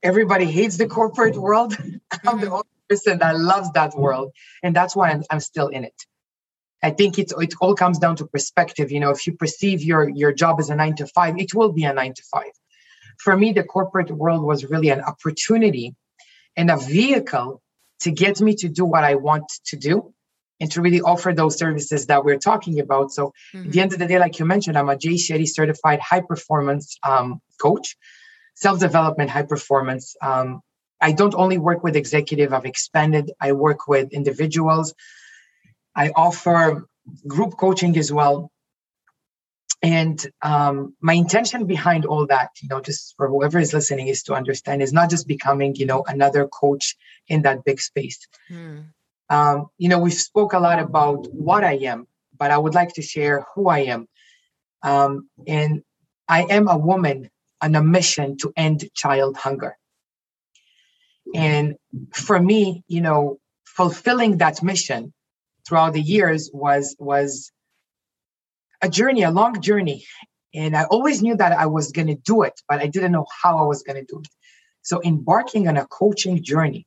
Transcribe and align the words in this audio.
everybody 0.03 0.47
hates 0.47 0.77
the 0.79 0.89
corporate 0.89 1.37
world, 1.37 1.77
I'm 2.25 2.41
the 2.41 2.47
mm-hmm. 2.47 2.53
only 2.53 2.65
person 2.89 3.19
that 3.19 3.39
loves 3.39 3.71
that 3.73 3.97
world, 3.97 4.33
and 4.63 4.75
that's 4.75 4.97
why 4.97 5.11
I'm, 5.11 5.23
I'm 5.31 5.41
still 5.41 5.69
in 5.69 5.85
it. 5.85 6.07
I 6.89 6.91
think 6.99 7.19
it 7.23 7.33
it 7.47 7.53
all 7.61 7.75
comes 7.75 7.99
down 7.99 8.15
to 8.17 8.25
perspective. 8.27 8.87
You 8.95 9.01
know, 9.01 9.13
if 9.17 9.27
you 9.27 9.33
perceive 9.45 9.79
your 9.91 10.03
your 10.23 10.33
job 10.43 10.55
as 10.63 10.69
a 10.71 10.77
nine 10.83 10.95
to 11.01 11.07
five, 11.17 11.33
it 11.45 11.51
will 11.57 11.73
be 11.73 11.85
a 11.85 11.93
nine 12.01 12.15
to 12.19 12.25
five 12.35 12.55
for 13.19 13.37
me, 13.37 13.53
the 13.53 13.65
corporate 13.65 14.11
world 14.11 14.45
was 14.45 14.65
really 14.65 14.91
an 14.91 15.01
opportunity 15.01 15.95
and 16.57 16.71
a 16.71 16.77
vehicle 16.77 17.63
to 18.01 18.11
get 18.11 18.41
me 18.41 18.55
to 18.57 18.69
do 18.69 18.85
what 18.85 19.05
I 19.05 19.15
want 19.15 19.51
to 19.67 19.77
do 19.77 20.13
and 20.61 20.71
to 20.73 20.81
really 20.81 21.01
offer 21.01 21.33
those 21.33 21.59
services 21.59 22.07
that 22.07 22.25
we're 22.25 22.39
talking 22.39 22.81
about. 22.81 23.13
So, 23.13 23.33
mm-hmm. 23.55 23.67
at 23.67 23.73
the 23.73 23.81
end 23.81 23.93
of 23.93 23.99
the 23.99 24.07
day, 24.07 24.19
like 24.19 24.39
you 24.39 24.47
mentioned, 24.47 24.79
I'm 24.79 24.89
a 24.89 24.97
Jay 24.97 25.15
Shetty 25.15 25.49
certified 25.49 26.01
high 26.01 26.21
performance 26.21 26.99
um, 27.03 27.41
coach, 27.61 27.97
self 28.55 28.79
development, 28.79 29.31
high 29.31 29.43
performance. 29.43 30.17
Um, 30.23 30.61
I 31.01 31.13
don't 31.13 31.35
only 31.35 31.59
work 31.59 31.83
with 31.83 31.95
executive, 31.95 32.55
I've 32.55 32.65
expanded, 32.65 33.31
I 33.39 33.53
work 33.53 33.87
with 33.87 34.13
individuals. 34.13 34.95
I 35.97 36.11
offer 36.15 36.87
group 37.27 37.57
coaching 37.57 37.97
as 37.97 38.13
well. 38.13 38.51
And 39.83 40.25
um, 40.43 40.95
my 41.01 41.15
intention 41.15 41.67
behind 41.67 42.07
all 42.07 42.27
that 42.27 42.51
you 42.63 42.69
know 42.69 42.81
just 42.81 43.15
for 43.17 43.29
whoever 43.29 43.59
is 43.59 43.73
listening 43.75 44.09
is 44.09 44.23
to 44.25 44.35
understand 44.35 44.83
is 44.83 44.93
not 44.93 45.11
just 45.11 45.27
becoming 45.27 45.75
you 45.77 45.87
know 45.87 46.03
another 46.07 46.47
coach 46.49 46.97
in 47.29 47.43
that 47.43 47.65
big 47.65 47.81
space. 47.81 48.19
Hmm. 48.49 48.79
um, 49.29 49.67
you 49.77 49.89
know 49.89 49.99
we've 49.99 50.15
spoke 50.15 50.53
a 50.55 50.59
lot 50.59 50.79
about 50.79 51.27
what 51.33 51.63
i 51.65 51.75
am 51.93 52.07
but 52.39 52.51
i 52.51 52.59
would 52.59 52.75
like 52.75 52.93
to 52.95 53.03
share 53.03 53.45
who 53.55 53.69
i 53.69 53.81
am. 53.81 54.09
Um, 54.83 55.29
and 55.47 55.83
i 56.29 56.43
am 56.45 56.69
a 56.69 56.79
woman 56.79 57.31
on 57.61 57.75
a 57.75 57.83
mission 57.83 58.39
to 58.39 58.53
end 58.57 58.89
child 58.95 59.37
hunger. 59.37 59.77
And 61.35 61.77
for 62.15 62.41
me 62.41 62.83
you 62.89 63.03
know 63.03 63.39
fulfilling 63.65 64.39
that 64.39 64.63
mission 64.63 65.13
throughout 65.67 65.93
the 65.93 66.01
years 66.01 66.51
was 66.53 66.97
was 66.99 67.51
a 68.83 68.89
journey, 68.89 69.23
a 69.23 69.31
long 69.31 69.61
journey. 69.61 70.07
And 70.55 70.77
I 70.77 70.85
always 70.85 71.23
knew 71.23 71.37
that 71.37 71.53
I 71.53 71.67
was 71.67 71.93
going 71.93 72.07
to 72.09 72.15
do 72.15 72.43
it, 72.43 72.61
but 72.69 72.81
I 72.81 72.87
didn't 72.87 73.13
know 73.13 73.27
how 73.43 73.59
I 73.59 73.67
was 73.67 73.83
going 73.83 73.97
to 73.97 74.05
do 74.05 74.21
it. 74.21 74.29
So 74.83 75.03
embarking 75.03 75.69
on 75.69 75.77
a 75.77 75.87
coaching 75.87 76.43
journey 76.43 76.87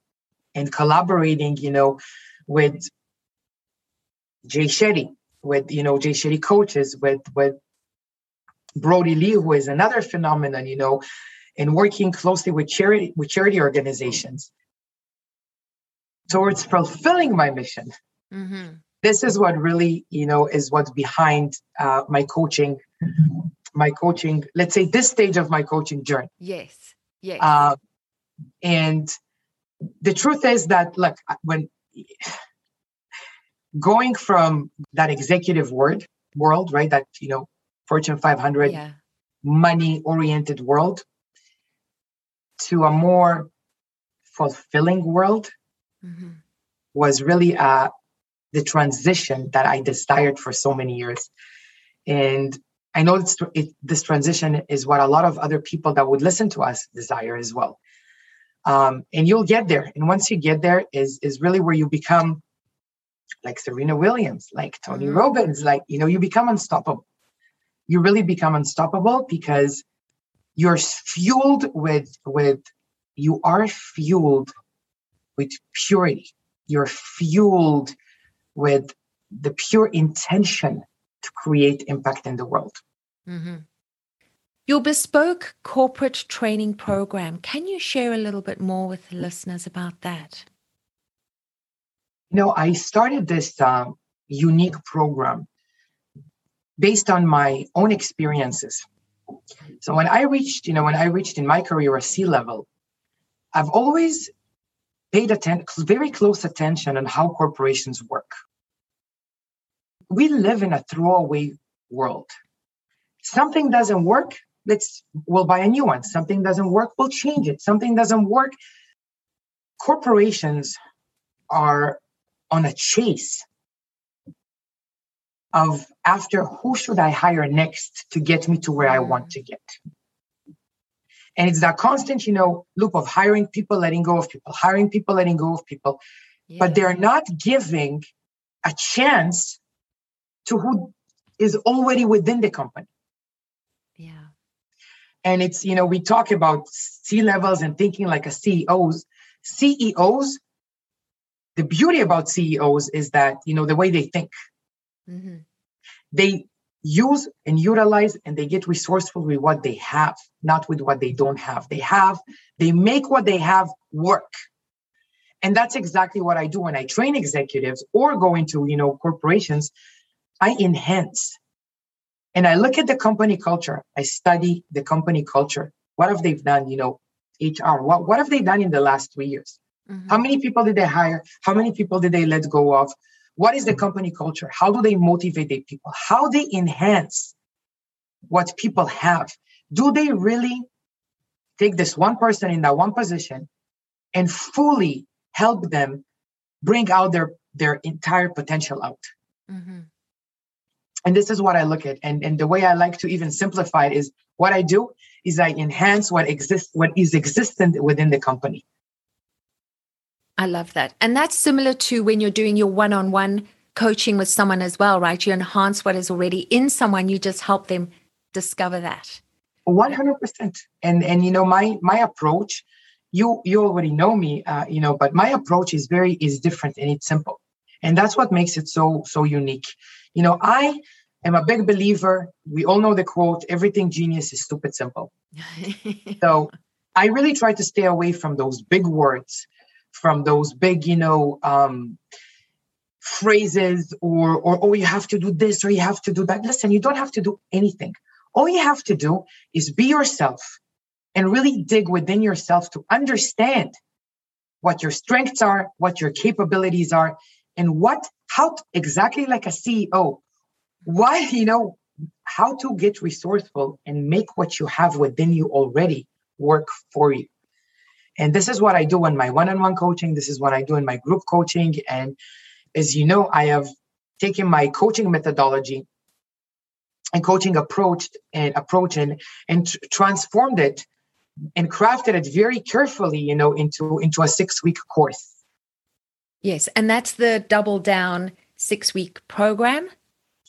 and 0.55 0.71
collaborating, 0.71 1.57
you 1.57 1.69
know, 1.69 1.99
with 2.47 2.87
Jay 4.47 4.65
Shetty, 4.65 5.09
with, 5.43 5.71
you 5.71 5.83
know, 5.83 5.99
Jay 5.99 6.11
Shetty 6.11 6.41
coaches, 6.41 6.97
with, 6.99 7.21
with 7.35 7.55
Brody 8.75 9.15
Lee, 9.15 9.33
who 9.33 9.53
is 9.53 9.67
another 9.67 10.01
phenomenon, 10.01 10.65
you 10.65 10.77
know, 10.77 11.01
and 11.57 11.75
working 11.75 12.11
closely 12.11 12.51
with 12.51 12.67
charity, 12.67 13.13
with 13.15 13.29
charity 13.29 13.59
organizations 13.59 14.51
towards 16.29 16.63
fulfilling 16.63 17.35
my 17.35 17.51
mission. 17.51 17.91
Mm-hmm. 18.33 18.75
This 19.01 19.23
is 19.23 19.39
what 19.39 19.57
really 19.57 20.05
you 20.09 20.25
know 20.25 20.47
is 20.47 20.71
what's 20.71 20.91
behind 20.91 21.53
uh, 21.79 22.03
my 22.09 22.23
coaching. 22.23 22.79
My 23.73 23.91
coaching 23.91 24.43
let's 24.55 24.73
say 24.73 24.85
this 24.85 25.09
stage 25.09 25.37
of 25.37 25.49
my 25.49 25.63
coaching 25.63 26.03
journey. 26.03 26.29
Yes. 26.39 26.75
Yes. 27.21 27.39
Uh, 27.41 27.75
and 28.63 29.09
the 30.01 30.13
truth 30.13 30.43
is 30.43 30.67
that 30.67 30.97
look 30.97 31.17
when 31.43 31.69
going 33.79 34.15
from 34.15 34.71
that 34.93 35.09
executive 35.09 35.71
word 35.71 36.05
world 36.35 36.73
right 36.73 36.89
that 36.89 37.05
you 37.19 37.29
know 37.29 37.47
fortune 37.87 38.17
500 38.17 38.71
yeah. 38.71 38.91
money 39.43 40.01
oriented 40.03 40.59
world 40.59 41.03
to 42.59 42.83
a 42.83 42.91
more 42.91 43.49
fulfilling 44.23 45.03
world 45.03 45.49
mm-hmm. 46.03 46.29
was 46.93 47.21
really 47.21 47.53
a, 47.53 47.89
the 48.53 48.63
transition 48.63 49.49
that 49.53 49.65
I 49.65 49.81
desired 49.81 50.39
for 50.39 50.51
so 50.51 50.73
many 50.73 50.95
years. 50.95 51.29
And 52.07 52.57
I 52.95 53.03
know 53.03 53.15
it's, 53.15 53.35
it, 53.53 53.69
this 53.83 54.01
transition 54.03 54.63
is 54.69 54.85
what 54.85 54.99
a 54.99 55.07
lot 55.07 55.25
of 55.25 55.37
other 55.37 55.59
people 55.59 55.93
that 55.93 56.07
would 56.07 56.21
listen 56.21 56.49
to 56.51 56.63
us 56.63 56.87
desire 56.93 57.37
as 57.37 57.53
well. 57.53 57.79
Um, 58.65 59.03
and 59.13 59.27
you'll 59.27 59.45
get 59.45 59.67
there. 59.67 59.91
And 59.95 60.07
once 60.07 60.29
you 60.29 60.37
get 60.37 60.61
there, 60.61 60.85
is 60.91 61.19
is 61.21 61.41
really 61.41 61.59
where 61.59 61.73
you 61.73 61.89
become 61.89 62.41
like 63.43 63.59
Serena 63.59 63.95
Williams, 63.95 64.49
like 64.53 64.79
Tony 64.85 65.05
mm-hmm. 65.05 65.17
Robbins, 65.17 65.63
like 65.63 65.83
you 65.87 65.99
know, 65.99 66.07
you 66.07 66.19
become 66.19 66.49
unstoppable. 66.49 67.05
You 67.87 68.01
really 68.01 68.21
become 68.21 68.55
unstoppable 68.55 69.25
because 69.29 69.83
you're 70.55 70.77
fueled 70.77 71.65
with 71.73 72.09
with 72.25 72.59
you 73.15 73.39
are 73.43 73.67
fueled 73.67 74.51
with 75.37 75.51
purity. 75.73 76.29
You're 76.67 76.85
fueled 76.85 77.95
with 78.59 78.93
the 79.31 79.51
pure 79.51 79.87
intention 79.87 80.83
to 81.23 81.31
create 81.35 81.83
impact 81.87 82.27
in 82.27 82.35
the 82.35 82.45
world. 82.45 82.75
Mm-hmm. 83.27 83.57
Your 84.67 84.81
bespoke 84.81 85.55
corporate 85.63 86.25
training 86.27 86.75
program, 86.75 87.37
can 87.37 87.67
you 87.67 87.79
share 87.79 88.13
a 88.13 88.17
little 88.17 88.41
bit 88.41 88.59
more 88.59 88.87
with 88.87 89.09
the 89.09 89.15
listeners 89.15 89.65
about 89.65 90.01
that? 90.01 90.45
You 92.29 92.37
know, 92.37 92.53
I 92.55 92.73
started 92.73 93.27
this 93.27 93.59
um, 93.61 93.95
unique 94.27 94.83
program 94.83 95.47
based 96.77 97.09
on 97.09 97.25
my 97.25 97.65
own 97.73 97.91
experiences. 97.91 98.85
So 99.81 99.95
when 99.95 100.07
I 100.07 100.23
reached, 100.23 100.67
you 100.67 100.73
know, 100.73 100.83
when 100.83 100.95
I 100.95 101.05
reached 101.05 101.37
in 101.37 101.47
my 101.47 101.61
career 101.61 101.95
a 101.95 102.01
C 102.01 102.25
level, 102.25 102.67
I've 103.53 103.69
always 103.69 104.29
paid 105.11 105.31
atten- 105.31 105.65
very 105.79 106.11
close 106.11 106.45
attention 106.45 106.97
on 106.97 107.05
how 107.05 107.29
corporations 107.29 108.03
work 108.03 108.31
we 110.09 110.29
live 110.29 110.63
in 110.63 110.73
a 110.73 110.83
throwaway 110.83 111.53
world. 111.89 112.29
Something 113.21 113.69
doesn't 113.69 114.03
work, 114.03 114.37
let's 114.65 115.03
we'll 115.25 115.45
buy 115.45 115.59
a 115.59 115.67
new 115.67 115.85
one. 115.85 116.03
Something 116.03 116.43
doesn't 116.43 116.69
work, 116.71 116.91
we'll 116.97 117.09
change 117.09 117.47
it. 117.47 117.61
Something 117.61 117.95
doesn't 117.95 118.25
work. 118.25 118.53
Corporations 119.79 120.77
are 121.49 121.99
on 122.51 122.65
a 122.65 122.73
chase 122.73 123.45
of 125.53 125.85
after 126.05 126.45
who 126.45 126.75
should 126.75 126.99
I 126.99 127.09
hire 127.09 127.47
next 127.47 128.05
to 128.11 128.19
get 128.19 128.47
me 128.47 128.57
to 128.59 128.71
where 128.71 128.89
I 128.89 128.99
want 128.99 129.31
to 129.31 129.41
get. 129.41 129.61
And 131.37 131.49
it's 131.49 131.61
that 131.61 131.77
constant, 131.77 132.27
you 132.27 132.33
know, 132.33 132.65
loop 132.75 132.95
of 132.95 133.07
hiring 133.07 133.47
people, 133.47 133.79
letting 133.79 134.03
go 134.03 134.17
of 134.17 134.29
people, 134.29 134.53
hiring 134.53 134.89
people, 134.89 135.15
letting 135.15 135.37
go 135.37 135.53
of 135.53 135.65
people. 135.65 135.99
Yeah. 136.47 136.57
But 136.59 136.75
they're 136.75 136.97
not 136.97 137.25
giving 137.37 138.03
a 138.65 138.73
chance 138.77 139.58
to 140.49 140.57
who 140.57 140.93
is 141.39 141.55
already 141.55 142.05
within 142.05 142.41
the 142.41 142.49
company. 142.49 142.87
Yeah. 143.97 144.25
And 145.23 145.41
it's, 145.41 145.65
you 145.65 145.75
know, 145.75 145.85
we 145.85 146.01
talk 146.01 146.31
about 146.31 146.67
C 146.67 147.21
levels 147.21 147.61
and 147.61 147.77
thinking 147.77 148.07
like 148.07 148.25
a 148.25 148.31
CEOs. 148.31 149.05
CEOs, 149.43 150.39
the 151.55 151.63
beauty 151.63 152.01
about 152.01 152.29
CEOs 152.29 152.89
is 152.89 153.11
that, 153.11 153.37
you 153.45 153.53
know, 153.53 153.65
the 153.65 153.75
way 153.75 153.89
they 153.89 154.03
think. 154.03 154.31
Mm-hmm. 155.09 155.37
They 156.11 156.45
use 156.81 157.27
and 157.45 157.59
utilize 157.59 158.17
and 158.25 158.37
they 158.37 158.47
get 158.47 158.67
resourceful 158.67 159.23
with 159.23 159.37
what 159.37 159.63
they 159.63 159.75
have, 159.75 160.15
not 160.41 160.69
with 160.69 160.81
what 160.81 160.99
they 160.99 161.11
don't 161.11 161.39
have. 161.39 161.67
They 161.69 161.79
have, 161.79 162.19
they 162.57 162.71
make 162.71 163.09
what 163.09 163.25
they 163.25 163.37
have 163.37 163.69
work. 163.91 164.33
And 165.41 165.55
that's 165.55 165.75
exactly 165.75 166.21
what 166.21 166.37
I 166.37 166.47
do 166.47 166.61
when 166.61 166.75
I 166.75 166.85
train 166.85 167.15
executives 167.15 167.83
or 167.93 168.17
go 168.17 168.35
into, 168.35 168.65
you 168.67 168.77
know, 168.77 168.97
corporations. 169.01 169.71
I 170.39 170.55
enhance. 170.59 171.37
And 172.35 172.47
I 172.47 172.55
look 172.55 172.77
at 172.77 172.87
the 172.87 172.95
company 172.95 173.37
culture. 173.37 173.83
I 173.97 174.03
study 174.03 174.63
the 174.71 174.83
company 174.83 175.23
culture. 175.23 175.71
What 175.95 176.09
have 176.09 176.21
they 176.21 176.35
done, 176.35 176.69
you 176.69 176.77
know, 176.77 176.99
HR? 177.41 177.81
What, 177.81 178.07
what 178.07 178.19
have 178.19 178.29
they 178.29 178.41
done 178.41 178.61
in 178.61 178.71
the 178.71 178.81
last 178.81 179.13
three 179.13 179.27
years? 179.27 179.59
Mm-hmm. 179.89 180.09
How 180.09 180.17
many 180.17 180.39
people 180.39 180.63
did 180.63 180.75
they 180.75 180.85
hire? 180.85 181.23
How 181.41 181.53
many 181.53 181.71
people 181.71 181.99
did 181.99 182.11
they 182.11 182.25
let 182.25 182.49
go 182.49 182.73
of? 182.75 182.91
What 183.35 183.55
is 183.55 183.65
the 183.65 183.73
company 183.73 184.11
culture? 184.11 184.49
How 184.53 184.71
do 184.71 184.81
they 184.81 184.95
motivate 184.95 185.49
their 185.49 185.61
people? 185.61 185.91
How 185.95 186.29
do 186.29 186.39
they 186.39 186.57
enhance 186.57 187.35
what 188.27 188.57
people 188.57 188.85
have? 188.85 189.31
Do 189.71 189.91
they 189.91 190.11
really 190.11 190.61
take 191.57 191.75
this 191.75 191.97
one 191.97 192.17
person 192.17 192.51
in 192.51 192.61
that 192.61 192.77
one 192.77 192.93
position 192.93 193.47
and 194.13 194.29
fully 194.29 195.05
help 195.31 195.69
them 195.69 196.03
bring 196.61 196.91
out 196.91 197.11
their 197.11 197.31
their 197.53 197.79
entire 197.83 198.29
potential 198.29 198.83
out? 198.83 199.03
Mm-hmm. 199.49 199.79
And 201.05 201.15
this 201.15 201.29
is 201.29 201.41
what 201.41 201.55
I 201.55 201.63
look 201.63 201.85
at. 201.85 201.99
And, 202.03 202.23
and 202.23 202.39
the 202.39 202.47
way 202.47 202.65
I 202.65 202.73
like 202.73 202.97
to 202.99 203.07
even 203.07 203.31
simplify 203.31 203.85
it 203.85 203.93
is 203.93 204.11
what 204.37 204.53
I 204.53 204.61
do 204.61 204.89
is 205.25 205.39
I 205.39 205.49
enhance 205.49 206.11
what 206.11 206.29
exists, 206.29 206.69
what 206.73 206.91
is 206.95 207.13
existent 207.13 207.81
within 207.81 208.09
the 208.09 208.19
company. 208.19 208.65
I 210.37 210.45
love 210.45 210.73
that. 210.73 210.93
And 211.01 211.15
that's 211.15 211.37
similar 211.37 211.73
to 211.73 212.03
when 212.03 212.21
you're 212.21 212.31
doing 212.31 212.55
your 212.55 212.67
one 212.67 212.93
on 212.93 213.11
one 213.11 213.47
coaching 213.75 214.17
with 214.17 214.27
someone 214.27 214.61
as 214.61 214.79
well, 214.79 214.99
right? 214.99 215.25
You 215.25 215.33
enhance 215.33 215.83
what 215.83 215.95
is 215.95 216.09
already 216.09 216.41
in 216.41 216.69
someone, 216.69 217.09
you 217.09 217.19
just 217.19 217.41
help 217.41 217.67
them 217.67 217.89
discover 218.33 218.79
that. 218.79 219.21
100%. 219.67 220.59
And, 220.81 221.03
and 221.03 221.25
you 221.25 221.31
know, 221.31 221.45
my, 221.45 221.77
my 221.81 221.99
approach, 221.99 222.63
you, 223.11 223.41
you 223.45 223.63
already 223.63 223.91
know 223.91 224.15
me, 224.15 224.43
uh, 224.43 224.65
you 224.67 224.81
know, 224.81 224.97
but 224.97 225.13
my 225.13 225.29
approach 225.29 225.73
is 225.73 225.87
very, 225.87 226.13
is 226.13 226.39
different 226.39 226.77
and 226.77 226.89
it's 226.89 227.07
simple. 227.07 227.39
And 227.81 227.97
that's 227.97 228.17
what 228.17 228.31
makes 228.31 228.57
it 228.57 228.67
so, 228.67 229.03
so 229.05 229.23
unique. 229.23 229.67
You 230.13 230.23
know, 230.23 230.37
I 230.41 230.79
am 231.23 231.35
a 231.35 231.45
big 231.45 231.67
believer. 231.67 232.29
We 232.49 232.65
all 232.65 232.79
know 232.79 232.93
the 232.93 233.03
quote, 233.03 233.45
everything 233.49 233.91
genius 233.91 234.33
is 234.33 234.43
stupid 234.43 234.75
simple. 234.75 235.11
so 236.21 236.49
I 236.95 237.07
really 237.07 237.33
try 237.33 237.53
to 237.53 237.63
stay 237.63 237.85
away 237.85 238.11
from 238.11 238.35
those 238.35 238.61
big 238.61 238.85
words 238.87 239.47
from 239.91 240.23
those 240.23 240.53
big, 240.53 240.85
you 240.85 240.95
know, 240.95 241.39
um, 241.43 241.97
phrases 242.99 243.93
or, 244.01 244.37
or, 244.37 244.59
oh, 244.61 244.73
you 244.73 244.85
have 244.85 245.07
to 245.07 245.19
do 245.19 245.31
this 245.31 245.63
or 245.65 245.69
you 245.69 245.81
have 245.81 246.01
to 246.01 246.13
do 246.13 246.25
that. 246.25 246.43
Listen, 246.43 246.71
you 246.71 246.79
don't 246.79 246.97
have 246.97 247.11
to 247.11 247.21
do 247.21 247.39
anything. 247.51 247.93
All 248.33 248.47
you 248.47 248.59
have 248.59 248.83
to 248.85 248.95
do 248.95 249.23
is 249.53 249.71
be 249.71 249.85
yourself 249.85 250.41
and 251.15 251.31
really 251.31 251.63
dig 251.63 251.89
within 251.89 252.21
yourself 252.21 252.69
to 252.71 252.85
understand 252.89 253.73
what 254.61 254.83
your 254.83 254.91
strengths 254.91 255.41
are, 255.41 255.69
what 255.77 256.01
your 256.01 256.11
capabilities 256.11 256.93
are, 256.93 257.17
and 257.57 257.79
what, 257.79 258.07
how 258.29 258.55
exactly 258.73 259.25
like 259.25 259.45
a 259.45 259.49
CEO, 259.49 260.19
why, 260.83 261.27
you 261.31 261.45
know, 261.45 261.77
how 262.23 262.55
to 262.57 262.75
get 262.77 263.01
resourceful 263.01 263.79
and 263.85 264.07
make 264.07 264.37
what 264.37 264.59
you 264.59 264.67
have 264.67 264.95
within 264.95 265.33
you 265.33 265.47
already 265.47 266.07
work 266.37 266.67
for 266.93 267.11
you. 267.11 267.25
And 268.17 268.33
this 268.33 268.47
is 268.47 268.61
what 268.61 268.75
I 268.75 268.85
do 268.85 269.05
in 269.05 269.17
my 269.17 269.31
one 269.31 269.49
on 269.49 269.59
one 269.59 269.75
coaching. 269.75 270.13
This 270.13 270.29
is 270.29 270.39
what 270.39 270.53
I 270.53 270.61
do 270.61 270.75
in 270.75 270.85
my 270.85 270.97
group 270.97 271.23
coaching. 271.27 271.75
And 271.89 272.17
as 272.75 272.95
you 272.95 273.05
know, 273.05 273.29
I 273.31 273.45
have 273.45 273.67
taken 274.19 274.47
my 274.47 274.67
coaching 274.67 275.09
methodology 275.09 275.87
and 277.13 277.23
coaching 277.23 277.55
approach 277.55 278.09
and 278.33 278.55
approach 278.55 278.97
and, 278.97 279.21
and 279.47 279.67
transformed 279.91 280.59
it 280.59 280.85
and 281.55 281.71
crafted 281.71 282.13
it 282.13 282.27
very 282.33 282.59
carefully, 282.59 283.19
you 283.19 283.35
know, 283.35 283.53
into 283.53 283.99
into 283.99 284.21
a 284.21 284.27
six 284.27 284.63
week 284.63 284.77
course. 284.93 285.38
Yes, 286.41 286.69
and 286.75 286.89
that's 286.89 287.13
the 287.13 287.43
double 287.47 287.79
down 287.79 288.31
six 288.55 288.93
week 288.93 289.25
program. 289.27 289.89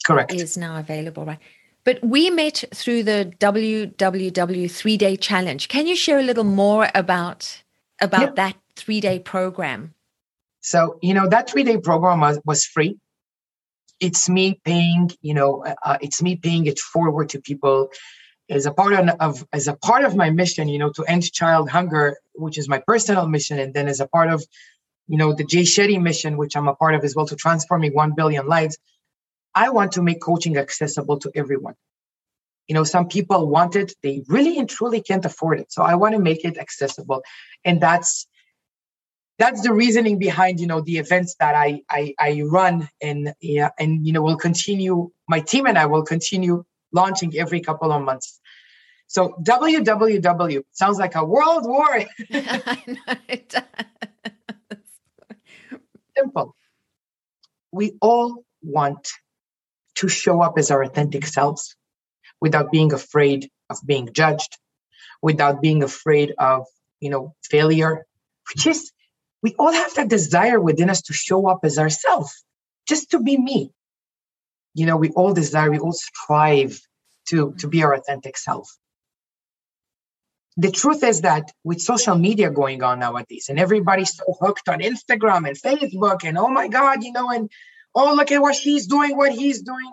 Correct. 0.07 0.33
Is 0.33 0.57
now 0.57 0.79
available, 0.79 1.25
right? 1.25 1.39
But 1.85 1.99
we 2.03 2.31
met 2.31 2.65
through 2.75 3.05
the 3.05 3.33
WWW 3.39 4.71
three 4.71 4.97
day 4.97 5.17
challenge. 5.17 5.69
Can 5.69 5.87
you 5.87 5.97
share 5.97 6.19
a 6.19 6.23
little 6.23 6.45
more 6.45 6.89
about 6.95 7.63
about 8.01 8.21
yeah. 8.21 8.33
that 8.37 8.57
three 8.77 9.01
day 9.01 9.19
program? 9.19 9.95
So 10.61 10.99
you 11.03 11.15
know 11.15 11.29
that 11.29 11.51
three 11.51 11.65
day 11.65 11.79
program 11.79 12.21
was, 12.21 12.41
was 12.45 12.65
free. 12.65 12.99
It's 13.99 14.29
me 14.31 14.61
paying, 14.65 15.11
you 15.21 15.35
know, 15.35 15.65
uh, 15.65 15.75
uh, 15.85 15.99
it's 16.01 16.23
me 16.23 16.37
paying 16.37 16.67
it 16.67 16.79
forward 16.79 17.29
to 17.31 17.41
people 17.41 17.91
as 18.51 18.67
a 18.67 18.73
part 18.73 18.95
of 19.21 19.47
as 19.53 19.69
a 19.69 19.75
part 19.75 20.05
of 20.05 20.17
my 20.17 20.31
mission, 20.31 20.69
you 20.69 20.79
know, 20.79 20.91
to 20.91 21.05
end 21.05 21.33
child 21.33 21.71
hunger, 21.71 22.17
which 22.35 22.59
is 22.59 22.69
my 22.69 22.83
personal 22.87 23.27
mission, 23.29 23.59
and 23.59 23.73
then 23.73 23.89
as 23.89 24.01
a 24.01 24.09
part 24.09 24.29
of, 24.31 24.45
you 25.11 25.17
know, 25.17 25.33
the 25.33 25.43
Jay 25.43 25.63
Shetty 25.63 26.01
mission, 26.01 26.37
which 26.37 26.57
I'm 26.57 26.69
a 26.69 26.75
part 26.77 26.95
of 26.95 27.03
as 27.03 27.17
well, 27.17 27.27
to 27.27 27.35
transforming 27.35 27.93
one 27.93 28.13
billion 28.15 28.47
lives. 28.47 28.79
I 29.57 29.71
want 29.71 29.91
to 29.93 30.03
make 30.03 30.23
coaching 30.23 30.57
accessible 30.57 31.19
to 31.19 31.33
everyone. 31.35 31.75
You 32.69 32.75
know, 32.75 32.85
some 32.85 33.09
people 33.09 33.49
want 33.49 33.75
it, 33.75 33.93
they 34.05 34.23
really 34.29 34.57
and 34.57 34.69
truly 34.69 35.03
can't 35.03 35.25
afford 35.25 35.59
it. 35.59 35.73
So 35.73 35.83
I 35.83 35.97
want 35.97 36.15
to 36.15 36.21
make 36.21 36.45
it 36.45 36.57
accessible. 36.57 37.23
And 37.65 37.81
that's 37.81 38.29
that's 39.41 39.63
the 39.63 39.73
reasoning 39.73 40.19
behind 40.19 40.61
you 40.61 40.67
know 40.67 40.83
the 40.83 40.99
events 40.99 41.35
that 41.41 41.55
I 41.55 41.81
I, 41.91 42.15
I 42.19 42.43
run 42.45 42.89
and 43.01 43.33
yeah 43.41 43.71
and 43.79 44.07
you 44.07 44.13
know 44.13 44.21
will 44.21 44.37
continue 44.37 45.11
my 45.29 45.41
team 45.41 45.67
and 45.67 45.79
I 45.79 45.87
will 45.87 46.03
continue 46.03 46.63
launching 46.93 47.33
every 47.39 47.61
couple 47.63 47.91
of 47.91 48.03
months. 48.03 48.39
So 49.07 49.35
www 49.43 50.63
sounds 50.73 50.99
like 50.99 51.15
a 51.17 51.25
world 51.25 51.65
war. 51.67 52.05
Simple. 56.21 56.55
We 57.73 57.95
all 58.03 58.45
want 58.63 59.09
to 59.97 60.09
show 60.09 60.43
up 60.43 60.59
as 60.59 60.71
our 60.71 60.83
authentic 60.83 61.25
selves 61.27 61.75
without 62.43 62.71
being 62.71 62.93
afraid 62.93 63.49
of 63.71 63.79
being 63.87 64.11
judged, 64.13 64.59
without 65.23 65.63
being 65.63 65.83
afraid 65.83 66.35
of, 66.39 66.67
you 67.01 67.09
know, 67.09 67.35
failure. 67.43 68.05
Just 68.57 68.93
we 69.43 69.55
all 69.59 69.73
have 69.73 69.95
that 69.95 70.09
desire 70.09 70.61
within 70.61 70.91
us 70.91 71.01
to 71.03 71.15
show 71.15 71.49
up 71.49 71.61
as 71.65 71.79
ourselves, 71.79 72.45
just 72.87 73.13
to 73.13 73.21
be 73.21 73.39
me. 73.39 73.73
You 74.75 74.85
know, 74.87 74.99
we 74.99 75.09
all 75.11 75.33
desire, 75.33 75.71
we 75.71 75.79
all 75.79 75.93
strive 75.95 76.79
to, 77.31 77.55
to 77.61 77.69
be 77.69 77.83
our 77.83 77.95
authentic 77.95 78.37
self. 78.37 78.69
The 80.57 80.71
truth 80.71 81.05
is 81.05 81.23
that 81.23 81.53
with 81.65 81.81
social 81.81 82.17
media 82.17 82.51
going 82.51 82.83
on 82.83 82.99
nowadays, 82.99 83.47
and 83.49 83.59
everybody's 83.59 84.17
so 84.17 84.25
hooked 84.41 84.69
on 84.69 84.81
Instagram 84.81 85.47
and 85.47 85.57
Facebook, 85.57 86.25
and 86.25 86.37
oh 86.37 86.49
my 86.49 86.69
God, 86.69 87.05
you 87.05 87.13
know, 87.13 87.31
and 87.31 87.51
oh, 87.95 88.15
look 88.15 88.33
at 88.33 88.43
what 88.43 88.55
she's 88.55 88.87
doing, 88.87 89.17
what 89.17 89.33
he's 89.33 89.63
doing. 89.63 89.93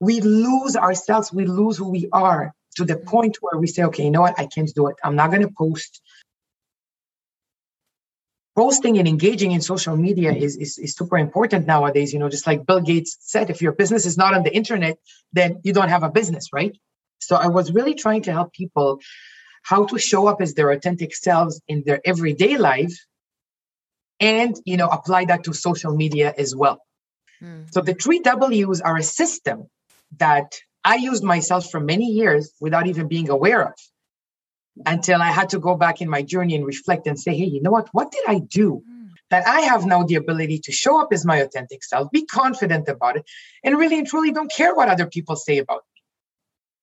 We 0.00 0.20
lose 0.20 0.76
ourselves, 0.76 1.32
we 1.32 1.46
lose 1.46 1.76
who 1.78 1.90
we 1.90 2.08
are 2.12 2.52
to 2.76 2.84
the 2.84 2.96
point 2.96 3.38
where 3.40 3.58
we 3.58 3.66
say, 3.66 3.84
okay, 3.84 4.04
you 4.04 4.10
know 4.10 4.22
what, 4.22 4.38
I 4.38 4.46
can't 4.46 4.72
do 4.74 4.88
it. 4.88 4.96
I'm 5.04 5.16
not 5.16 5.30
going 5.30 5.42
to 5.42 5.52
post. 5.56 6.00
Posting 8.54 8.98
and 8.98 9.08
engaging 9.08 9.52
in 9.52 9.62
social 9.62 9.96
media 9.96 10.32
is, 10.32 10.56
is, 10.56 10.76
is 10.76 10.94
super 10.94 11.16
important 11.16 11.66
nowadays. 11.66 12.12
You 12.12 12.18
know, 12.18 12.28
just 12.28 12.46
like 12.46 12.66
Bill 12.66 12.80
Gates 12.80 13.16
said, 13.20 13.48
if 13.48 13.62
your 13.62 13.72
business 13.72 14.04
is 14.04 14.18
not 14.18 14.34
on 14.34 14.42
the 14.42 14.54
internet, 14.54 14.98
then 15.32 15.60
you 15.64 15.72
don't 15.72 15.88
have 15.88 16.02
a 16.02 16.10
business, 16.10 16.48
right? 16.52 16.76
So 17.18 17.36
I 17.36 17.46
was 17.46 17.72
really 17.72 17.94
trying 17.94 18.22
to 18.22 18.32
help 18.32 18.52
people 18.52 19.00
how 19.62 19.84
to 19.86 19.98
show 19.98 20.26
up 20.26 20.40
as 20.40 20.54
their 20.54 20.70
authentic 20.70 21.14
selves 21.14 21.60
in 21.68 21.82
their 21.86 22.00
everyday 22.04 22.56
life 22.56 22.94
and 24.20 24.56
you 24.64 24.76
know 24.76 24.88
apply 24.88 25.24
that 25.24 25.44
to 25.44 25.52
social 25.52 25.94
media 25.96 26.34
as 26.36 26.54
well 26.54 26.82
hmm. 27.40 27.62
so 27.70 27.80
the 27.80 27.94
three 27.94 28.20
W's 28.20 28.80
are 28.80 28.96
a 28.96 29.02
system 29.02 29.68
that 30.18 30.54
I 30.84 30.96
used 30.96 31.22
myself 31.22 31.70
for 31.70 31.80
many 31.80 32.06
years 32.06 32.52
without 32.60 32.86
even 32.86 33.08
being 33.08 33.30
aware 33.30 33.68
of 33.68 33.74
until 34.86 35.20
I 35.20 35.30
had 35.30 35.50
to 35.50 35.58
go 35.58 35.76
back 35.76 36.00
in 36.00 36.08
my 36.08 36.22
journey 36.22 36.56
and 36.56 36.64
reflect 36.64 37.06
and 37.06 37.18
say, 37.18 37.36
hey, 37.36 37.44
you 37.44 37.62
know 37.62 37.70
what? 37.70 37.88
What 37.92 38.10
did 38.10 38.24
I 38.26 38.38
do? 38.40 38.82
Hmm. 38.86 39.06
That 39.30 39.46
I 39.46 39.60
have 39.62 39.86
now 39.86 40.02
the 40.02 40.16
ability 40.16 40.58
to 40.64 40.72
show 40.72 41.00
up 41.00 41.08
as 41.10 41.24
my 41.24 41.38
authentic 41.38 41.82
self, 41.84 42.10
be 42.10 42.26
confident 42.26 42.88
about 42.88 43.16
it, 43.16 43.24
and 43.64 43.78
really 43.78 43.98
and 43.98 44.06
truly 44.06 44.30
don't 44.30 44.52
care 44.52 44.74
what 44.74 44.88
other 44.88 45.06
people 45.06 45.36
say 45.36 45.56
about 45.56 45.82
me. 45.91 45.91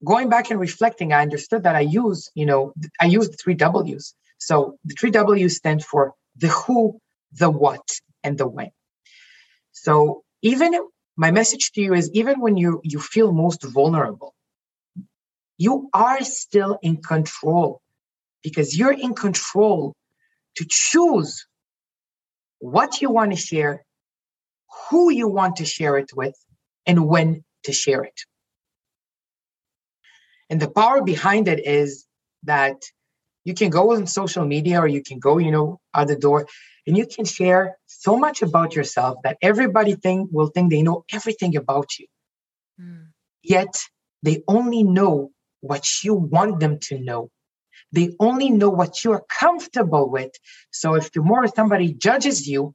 Going 0.03 0.29
back 0.29 0.49
and 0.49 0.59
reflecting, 0.59 1.13
I 1.13 1.21
understood 1.21 1.63
that 1.63 1.75
I 1.75 1.81
use, 1.81 2.29
you 2.33 2.45
know, 2.45 2.73
I 3.01 3.05
use 3.05 3.29
the 3.29 3.37
three 3.37 3.55
W's. 3.55 4.15
So 4.37 4.77
the 4.85 4.93
three 4.93 5.11
W's 5.11 5.57
stand 5.57 5.83
for 5.83 6.13
the 6.37 6.47
who, 6.47 6.99
the 7.33 7.49
what, 7.49 7.85
and 8.23 8.37
the 8.37 8.47
when. 8.47 8.71
So 9.73 10.23
even 10.41 10.73
my 11.17 11.31
message 11.31 11.71
to 11.73 11.81
you 11.81 11.93
is 11.93 12.09
even 12.13 12.39
when 12.39 12.55
you 12.55 12.79
you 12.83 12.99
feel 12.99 13.33
most 13.33 13.61
vulnerable 13.63 14.33
you 15.57 15.89
are 15.93 16.23
still 16.23 16.79
in 16.81 16.95
control 16.97 17.81
because 18.41 18.77
you're 18.77 18.93
in 18.93 19.13
control 19.13 19.93
to 20.55 20.65
choose 20.67 21.45
what 22.59 23.01
you 23.01 23.11
want 23.11 23.31
to 23.31 23.37
share 23.37 23.83
who 24.89 25.11
you 25.11 25.27
want 25.27 25.57
to 25.57 25.65
share 25.65 25.97
it 25.97 26.11
with 26.15 26.35
and 26.85 27.05
when 27.05 27.43
to 27.63 27.73
share 27.73 28.03
it 28.03 28.21
And 30.49 30.59
the 30.59 30.69
power 30.69 31.01
behind 31.03 31.47
it 31.47 31.65
is 31.65 32.05
that 32.43 32.81
you 33.45 33.53
can 33.53 33.69
go 33.69 33.93
on 33.93 34.07
social 34.07 34.45
media 34.45 34.79
or 34.79 34.87
you 34.87 35.03
can 35.03 35.19
go, 35.19 35.37
you 35.37 35.51
know, 35.51 35.79
out 35.93 36.07
the 36.07 36.15
door 36.15 36.47
and 36.85 36.97
you 36.97 37.05
can 37.05 37.25
share 37.25 37.77
so 37.85 38.17
much 38.17 38.41
about 38.41 38.75
yourself 38.75 39.19
that 39.23 39.37
everybody 39.41 39.95
think 39.95 40.29
will 40.31 40.47
think 40.47 40.71
they 40.71 40.81
know 40.81 41.05
everything 41.13 41.55
about 41.55 41.97
you. 41.97 42.07
Mm. 42.81 43.07
Yet 43.43 43.79
they 44.23 44.43
only 44.47 44.83
know 44.83 45.31
what 45.61 45.85
you 46.03 46.13
want 46.13 46.59
them 46.59 46.79
to 46.79 46.99
know. 46.99 47.29
They 47.91 48.15
only 48.19 48.49
know 48.49 48.69
what 48.69 49.03
you're 49.03 49.23
comfortable 49.29 50.09
with. 50.09 50.31
So 50.71 50.95
if 50.95 51.11
tomorrow 51.11 51.47
somebody 51.53 51.93
judges 51.93 52.47
you, 52.47 52.73